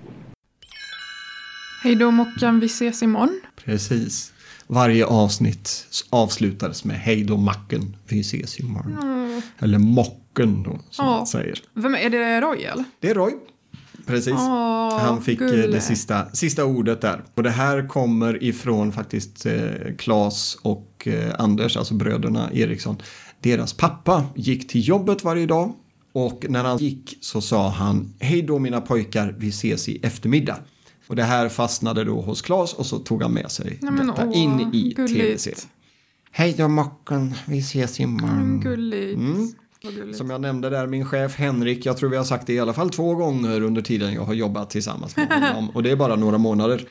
Hej 1.85 1.94
då 1.94 2.11
Mockan, 2.11 2.61
vi 2.61 2.66
ses 2.66 3.02
imorgon. 3.02 3.40
Precis. 3.57 4.33
Varje 4.66 5.07
avsnitt 5.07 5.87
avslutades 6.11 6.85
med 6.85 6.96
hej 7.00 7.24
då 7.24 7.37
macken, 7.37 7.96
vi 8.09 8.20
ses 8.20 8.61
imorgon. 8.61 9.42
Eller 9.59 9.78
mocken 9.78 10.62
då, 10.62 10.81
som 10.90 11.07
Ja. 11.07 11.16
man 11.16 11.26
säger. 11.26 11.59
Vem 11.74 11.94
är 11.94 12.11
det 12.11 12.40
Roy 12.40 12.62
eller? 12.62 12.85
Det 13.00 13.11
är 13.11 13.14
Roy. 13.14 13.33
Precis. 14.07 14.33
Åh, 14.33 14.99
Han 14.99 15.23
fick 15.23 15.41
eh, 15.41 15.47
gulle. 15.47 15.67
det 15.67 15.81
sista, 15.81 16.27
sista 16.33 16.65
ordet 16.65 17.01
där. 17.01 17.23
Och 17.35 17.43
det 17.43 17.51
här 17.51 17.88
kommer 17.88 18.43
ifrån 18.45 18.93
faktiskt 18.93 19.47
eh, 19.47 19.62
Klas 19.99 20.59
och 20.62 21.09
eh, 21.09 21.33
Anders, 21.38 21.77
alltså 21.77 21.95
bröderna 21.95 22.51
Eriksson. 22.53 22.97
Deras 23.41 23.73
pappa 23.73 24.25
gick 24.37 24.69
till 24.69 24.88
jobbet 24.88 25.25
varje 25.25 25.47
dag 25.47 25.73
och 26.12 26.45
när 26.49 26.65
han 26.65 26.79
gick 26.79 27.19
så 27.21 27.41
sa 27.41 27.69
han 27.69 28.15
hej 28.21 28.43
då 28.43 28.59
mina 28.59 28.81
pojkar, 28.81 29.35
vi 29.38 29.49
ses 29.49 29.88
i 29.88 30.01
eftermiddag. 30.03 30.57
Och 31.09 31.17
det 31.17 31.23
här 31.25 31.49
fastnade 31.49 32.05
då 32.05 32.21
hos 32.21 32.43
Klas 32.43 32.73
och 32.73 32.87
så 32.87 32.99
tog 32.99 33.23
han 33.23 33.33
med 33.33 33.51
sig 33.51 33.79
Nej, 33.81 33.93
men 33.93 34.07
detta 34.07 34.27
åh, 34.27 34.38
in 34.38 34.61
i 34.61 34.93
gulligt. 34.97 35.15
tv-serien. 35.15 35.61
Hej 36.31 36.55
då 36.59 36.69
Mocken, 36.69 37.35
vi 37.47 37.59
ses 37.59 38.01
imorgon. 38.01 38.31
Mm, 38.38 38.61
gulligt. 38.61 39.17
Mm. 39.19 39.49
Som 40.14 40.31
jag 40.31 40.40
nämnde 40.40 40.71
där, 40.71 40.87
min 40.87 41.05
chef 41.07 41.37
Henrik, 41.37 41.87
jag 41.87 41.97
tror 41.97 42.11
vi 42.11 42.16
har 42.16 42.25
sagt 42.25 42.47
det 42.47 42.53
i 42.53 42.61
alla 42.61 42.73
fall 42.73 42.90
två 42.90 43.14
gånger 43.14 43.61
under 43.61 43.83
tiden 43.83 44.14
jag 44.14 44.23
har 44.23 44.35
jobbat 44.35 44.71
tillsammans 44.71 45.16
med 45.16 45.29
honom. 45.53 45.71
Och 45.71 45.83
det 45.83 45.90
är 45.90 45.97
bara 45.97 46.16
några 46.16 46.38
månader. 46.38 46.85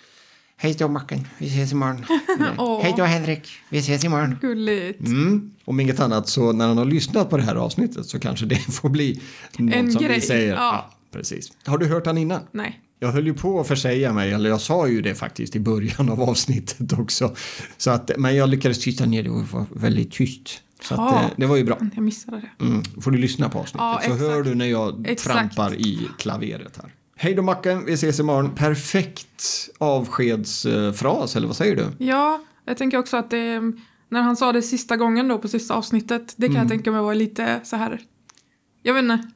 Hej 0.58 0.76
då 0.80 0.88
Macken, 0.88 1.28
vi 1.38 1.48
ses 1.48 1.72
imorgon. 1.72 2.06
Åh. 2.58 2.82
Hej 2.84 2.94
då 2.98 3.04
Henrik, 3.04 3.50
vi 3.70 3.78
ses 3.78 4.04
imorgon. 4.04 4.38
Gulligt. 4.42 5.00
Mm. 5.00 5.52
Om 5.66 5.80
inget 5.80 6.00
annat 6.00 6.30
så 6.30 6.52
när 6.52 6.68
han 6.68 6.78
har 6.78 6.86
lyssnat 6.86 7.30
på 7.30 7.38
det 7.38 7.44
här 7.44 7.56
avsnittet 7.56 8.06
så 8.06 8.20
kanske 8.20 8.46
det 8.46 8.56
får 8.56 8.90
bli 8.90 9.22
något 9.58 9.76
En 9.76 9.92
som 9.92 10.02
vi 10.02 10.08
grej, 10.08 10.22
säger. 10.22 10.54
ja. 10.54 10.92
precis. 11.14 11.52
Har 11.66 11.78
du 11.78 11.86
hört 11.88 12.06
han 12.06 12.18
innan? 12.18 12.42
Nej. 12.52 12.82
Jag 13.00 13.12
höll 13.12 13.26
ju 13.28 13.34
på 13.34 13.60
att 13.60 13.68
försäga 13.68 14.14
mig, 14.14 14.32
eller 14.32 14.50
jag 14.50 14.62
sa 14.62 14.88
ju 14.88 15.02
det 15.02 15.16
faktiskt 15.16 15.56
i 15.56 15.60
början 15.60 16.10
av 16.10 16.22
avsnittet 16.22 16.94
också. 17.00 17.36
Så 17.78 17.92
att, 17.92 18.12
men 18.18 18.36
jag 18.36 18.50
lyckades 18.50 18.80
tysta 18.80 19.06
ner 19.06 19.24
det 19.24 19.30
och 19.30 19.48
var 19.48 19.66
väldigt 19.76 20.12
tyst. 20.12 20.62
Så 20.82 20.94
att, 20.94 21.00
Ja. 21.00 21.22
eh, 21.24 21.30
det 21.38 21.46
var 21.46 21.56
ju 21.56 21.64
bra. 21.64 21.78
Jag 21.96 22.04
missade 22.04 22.38
det. 22.60 22.66
Mm. 22.66 22.84
Får 22.84 23.12
du 23.12 23.18
lyssna 23.18 23.50
på 23.50 23.60
avsnittet 23.60 23.82
Ja, 23.82 24.02
så 24.08 24.14
hör 24.16 24.44
du 24.44 24.56
när 24.56 24.66
jag 24.66 25.08
Exakt. 25.08 25.34
trampar 25.56 25.74
i 25.76 26.08
klaveret 26.18 26.78
här. 26.82 26.94
Hej 27.16 27.34
då 27.34 27.42
Macken, 27.42 27.86
vi 27.86 27.94
ses 27.94 28.20
imorgon. 28.20 28.52
Perfekt 28.56 29.70
avskedsfras, 29.78 31.36
eller 31.36 31.48
vad 31.48 31.56
säger 31.56 31.76
du? 31.76 32.06
Ja, 32.06 32.42
jag 32.66 32.78
tänker 32.78 32.98
också 32.98 33.18
att 33.18 33.30
det, 33.30 33.62
när 34.10 34.22
han 34.22 34.38
sa 34.38 34.52
det 34.52 34.62
sista 34.62 34.98
gången 34.98 35.28
då 35.28 35.38
på 35.38 35.48
sista 35.48 35.74
avsnittet, 35.74 36.34
det 36.38 36.48
kan 36.48 36.56
Mm. 36.56 36.64
jag 36.64 36.70
tänka 36.72 36.92
mig 36.92 37.02
var 37.02 37.16
lite 37.16 37.60
så 37.64 37.76
här, 37.76 38.02
jag 38.84 38.94
vet 38.94 39.02
inte. 39.04 39.30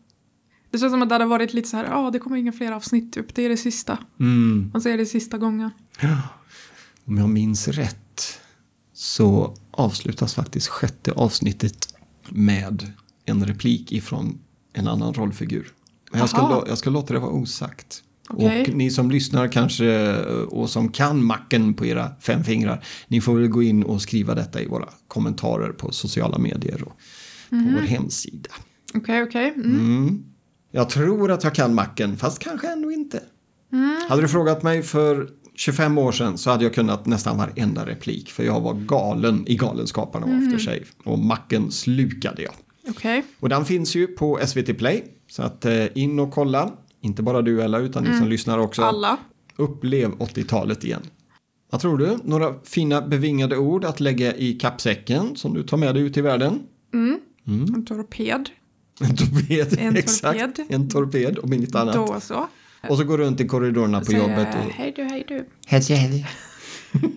Det 0.71 0.77
känns 0.79 0.93
som 0.93 1.01
att 1.01 1.09
det 1.09 1.15
hade 1.15 1.25
varit 1.25 1.53
lite 1.53 1.69
så 1.69 1.77
här, 1.77 1.85
ja 1.85 2.09
det 2.11 2.19
kommer 2.19 2.37
inga 2.37 2.51
fler 2.51 2.71
avsnitt 2.71 3.13
typ, 3.13 3.35
det 3.35 3.45
är 3.45 3.49
det 3.49 3.57
sista. 3.57 3.97
Mm. 4.19 4.69
Han 4.73 4.81
säger 4.81 4.97
det 4.97 5.05
sista 5.05 5.37
gången. 5.37 5.69
Om 7.07 7.17
jag 7.17 7.29
minns 7.29 7.67
rätt 7.67 8.39
så 8.93 9.55
avslutas 9.75 10.33
faktiskt 10.33 10.67
sjätte 10.67 11.11
avsnittet 11.11 11.93
med 12.29 12.91
en 13.25 13.45
replik 13.45 13.91
ifrån 13.91 14.39
en 14.73 14.87
annan 14.87 15.13
rollfigur. 15.13 15.71
Men 16.11 16.19
jag 16.19 16.29
ska, 16.29 16.37
Jaha. 16.37 16.49
lå- 16.61 16.65
jag 16.67 16.77
ska 16.77 16.89
låta 16.89 17.13
det 17.13 17.19
vara 17.19 17.31
osagt. 17.31 18.01
Okej. 18.29 18.61
Och 18.61 18.75
ni 18.75 18.91
som 18.91 19.11
lyssnar 19.11 19.47
kanske 19.47 20.15
och 20.45 20.69
som 20.69 20.89
kan 20.91 21.23
macken 21.25 21.73
på 21.73 21.85
era 21.85 22.11
fem 22.21 22.43
fingrar, 22.43 22.83
ni 23.07 23.21
får 23.21 23.35
väl 23.39 23.47
gå 23.47 23.63
in 23.63 23.83
och 23.83 24.01
skriva 24.01 24.35
detta 24.35 24.61
i 24.61 24.67
våra 24.67 24.89
kommentarer 25.07 25.69
på 25.71 25.91
sociala 25.91 26.37
medier 26.37 26.81
och 26.83 26.97
på 27.49 27.55
Mhm. 27.55 27.73
vår 27.73 27.81
hemsida. 27.81 28.49
Okej, 28.93 29.23
okej. 29.23 29.53
Mm. 29.55 29.75
Mm. 29.79 30.23
Jag 30.71 30.89
tror 30.89 31.31
att 31.31 31.43
jag 31.43 31.55
kan 31.55 31.73
macken, 31.75 32.17
fast 32.17 32.39
kanske 32.39 32.71
ändå 32.71 32.91
inte. 32.91 33.23
Mm. 33.73 33.95
Hade 34.09 34.21
du 34.21 34.27
frågat 34.27 34.63
mig 34.63 34.83
för 34.83 35.29
25 35.55 35.97
år 35.97 36.11
sedan 36.11 36.37
så 36.37 36.49
hade 36.49 36.63
jag 36.63 36.73
kunnat 36.73 37.05
nästan 37.05 37.37
varenda 37.37 37.85
replik 37.85 38.29
för 38.31 38.43
jag 38.43 38.61
var 38.61 38.73
galen 38.73 39.43
i 39.47 39.55
Galenskaparna 39.55 40.25
och 40.25 40.31
Mhm. 40.31 40.45
Aftershave. 40.47 40.85
Och 41.03 41.19
macken 41.19 41.71
slukade 41.71 42.41
jag. 42.43 42.53
Okej. 42.89 43.23
Och 43.39 43.49
den 43.49 43.65
finns 43.65 43.95
ju 43.95 44.07
på 44.07 44.39
SVT 44.47 44.73
Play. 44.77 45.03
Så 45.27 45.43
att 45.43 45.65
eh, 45.65 45.85
in 45.97 46.19
och 46.19 46.31
kolla. 46.31 46.71
Inte 47.01 47.23
bara 47.23 47.41
du 47.41 47.61
Ella 47.61 47.79
utan 47.79 48.03
ni 48.03 48.17
som 48.17 48.27
lyssnar 48.27 48.57
också. 48.59 48.81
Mm. 48.81 48.95
Alla. 48.95 49.17
Upplev 49.57 50.11
80-talet 50.11 50.83
igen. 50.83 51.01
Vad 51.71 51.81
tror 51.81 51.97
du? 51.97 52.17
Några 52.23 52.53
fina 52.63 53.01
bevingade 53.01 53.57
ord 53.57 53.85
att 53.85 53.99
lägga 53.99 54.35
i 54.35 54.53
kappsäcken 54.53 55.35
som 55.35 55.53
du 55.53 55.63
tar 55.63 55.77
med 55.77 55.95
dig 55.95 56.03
ut 56.03 56.17
i 56.17 56.21
världen? 56.21 56.59
En 57.47 57.85
torped. 57.85 58.49
En 59.01 59.15
torped, 59.17 59.79
En 59.79 59.95
exakt. 59.95 60.39
torped. 60.39 60.65
En 60.69 60.89
torped 60.89 61.39
om 61.39 61.53
inget 61.53 61.75
annat. 61.75 61.95
Då 61.95 62.19
så. 62.21 62.47
Och 62.89 62.97
så 62.97 63.03
går 63.03 63.17
runt 63.17 63.39
i 63.41 63.47
korridorerna 63.47 64.01
på 64.01 64.11
jobbet. 64.11 64.47
Och... 64.55 64.71
Hej 64.73 64.93
du, 64.95 65.03
hej 65.03 65.25
du. 65.27 65.45
Hej, 65.67 65.81
hej. 65.89 66.27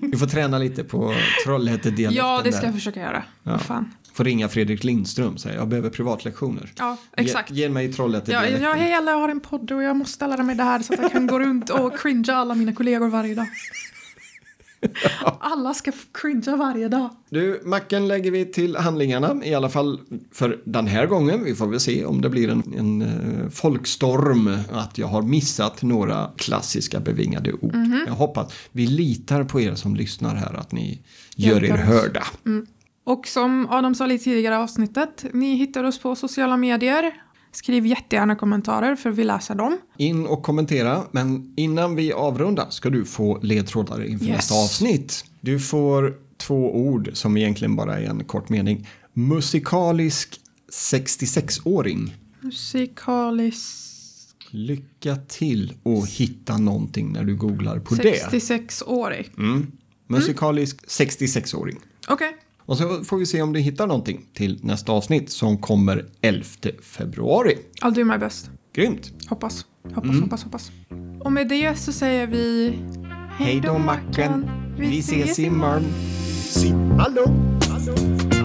Vi 0.01 0.19
får 0.19 0.27
träna 0.27 0.59
lite 0.59 0.85
på 0.85 1.15
Trollhätte-dialekten 1.45 2.27
Ja, 2.27 2.41
det 2.45 2.53
ska 2.53 2.61
där. 2.61 2.67
jag 2.69 2.75
försöka 2.75 3.01
göra. 3.01 3.23
Ja. 3.43 3.59
Fan. 3.59 3.95
Får 4.13 4.25
ringa 4.25 4.49
Fredrik 4.49 4.85
Lindström 4.85 5.35
och 5.35 5.41
säga 5.41 5.55
jag 5.55 5.69
behöver 5.69 5.91
privatlektioner. 5.91 6.73
Ja, 6.79 6.97
exakt. 7.17 7.51
Ge, 7.51 7.63
ge 7.63 7.69
mig 7.69 7.87
Ja, 7.87 7.93
Trollhätte-dialekten. 7.93 8.63
ja, 8.63 8.73
hej 8.73 8.95
alla, 8.95 9.11
jag 9.11 9.19
har 9.19 9.29
en 9.29 9.41
podd 9.41 9.73
och 9.73 9.83
jag 9.83 9.97
måste 9.97 10.27
lära 10.27 10.43
mig 10.43 10.55
det 10.57 10.63
här 10.63 10.81
så 10.83 10.93
att 10.95 11.01
jag 11.03 11.13
kan 11.13 11.27
gå 11.27 11.39
runt 11.39 11.71
och 11.71 11.99
cringea 11.99 12.37
alla 12.37 12.55
mina 12.55 12.73
kollegor 12.73 13.09
varje 13.09 13.35
dag. 13.35 13.47
Alla 15.41 15.75
ska 15.75 15.93
cringea 16.13 16.57
varje 16.57 16.89
dag. 16.89 17.11
Du, 17.31 17.61
macken 17.65 18.09
lägger 18.09 18.31
vi 18.31 18.45
till 18.45 18.77
handlingarna, 18.77 19.45
i 19.45 19.55
alla 19.55 19.69
fall 19.69 20.01
för 20.33 20.61
den 20.65 20.87
här 20.87 21.07
gången. 21.07 21.45
Vi 21.45 21.55
får 21.55 21.67
väl 21.67 21.81
se 21.81 22.05
om 22.05 22.21
det 22.21 22.29
blir 22.29 22.49
en, 22.49 22.63
en 22.79 23.03
eh, 23.03 23.49
folkstorm, 23.51 24.59
att 24.73 24.99
jag 24.99 25.07
har 25.07 25.23
missat 25.23 25.83
några 25.83 26.31
klassiska 26.37 27.01
bevingade 27.01 27.53
ord. 27.53 27.75
Mhm. 27.75 28.05
Jag 28.07 28.15
hoppas, 28.15 28.53
vi 28.73 28.87
litar 28.87 29.45
på 29.45 29.61
er 29.61 29.75
som 29.75 29.97
lyssnar 29.97 30.35
här, 30.35 30.55
att 30.55 30.73
ni 30.73 31.03
gör 31.37 31.65
er 31.65 31.77
hörda. 31.77 32.25
Och 33.05 33.27
som 33.27 33.67
Adam 33.71 33.95
sa 33.95 34.07
lite 34.07 34.25
tidigare 34.25 34.55
i 34.55 34.59
avsnittet, 34.59 35.25
ni 35.33 35.55
hittar 35.55 35.85
oss 35.85 35.99
på 35.99 36.15
sociala 36.15 36.57
medier. 36.57 37.13
Skriv 37.53 37.87
jättegärna 37.87 38.37
kommentarer 38.37 38.97
för 38.97 39.11
vi 39.11 39.25
läser 39.25 39.55
dem. 39.55 39.79
In 39.97 40.27
och 40.27 40.43
kommentera, 40.43 41.03
men 41.11 41.55
innan 41.57 41.97
vi 41.97 42.13
avrundar 42.13 42.67
ska 42.71 42.91
du 42.91 43.05
få 43.05 43.39
ledtrådar 43.43 44.05
inför 44.05 44.27
Yes. 44.27 44.35
nästa 44.37 44.55
avsnitt. 44.55 45.25
Du 45.41 45.61
får 45.61 46.15
två 46.37 46.77
ord 46.77 47.11
som 47.13 47.37
egentligen 47.37 47.77
bara 47.77 47.99
är 48.01 48.05
en 48.05 48.25
kort 48.25 48.49
mening. 48.49 48.89
Musikalisk 49.13 50.41
66-åring. 50.73 52.15
Musikalisk 52.41 53.85
Lycka 54.51 55.17
till 55.17 55.73
och 55.83 56.07
hitta 56.07 56.59
någonting 56.59 57.13
när 57.13 57.25
du 57.25 57.37
googlar 57.37 57.79
på 57.79 57.95
det. 57.95 58.31
66-årig. 58.31 59.31
Mm. 59.39 59.73
Musikalisk 60.07 60.87
66-åring. 60.87 61.79
Okej. 62.09 62.37
Och 62.69 62.77
så 62.77 63.05
får 63.05 63.17
vi 63.17 63.27
se 63.27 63.43
om 63.43 63.53
du 63.53 63.61
hittar 63.61 63.87
någonting 63.87 64.27
till 64.35 64.59
nästa 64.63 64.93
avsnitt 64.93 65.31
som 65.31 65.59
kommer 65.59 66.05
11 66.21 66.45
februari. 66.83 67.59
I'll 67.83 67.95
do 67.95 68.05
my 68.05 68.19
best. 68.19 68.51
Grymt! 68.75 69.13
Hoppas. 69.29 69.67
Hoppas, 69.95 70.21
hoppas, 70.21 70.45
hoppas. 70.45 70.71
Och 71.21 71.33
med 71.33 71.49
det 71.49 71.79
så 71.79 71.93
säger 71.93 72.27
vi... 72.27 72.75
Hej 73.39 73.61
då 73.61 73.79
macken! 73.79 74.51
Vi 74.79 74.99
ses 74.99 75.39
imorgon! 75.39 75.85
Simma 76.41 77.09
lugnt. 77.09 78.38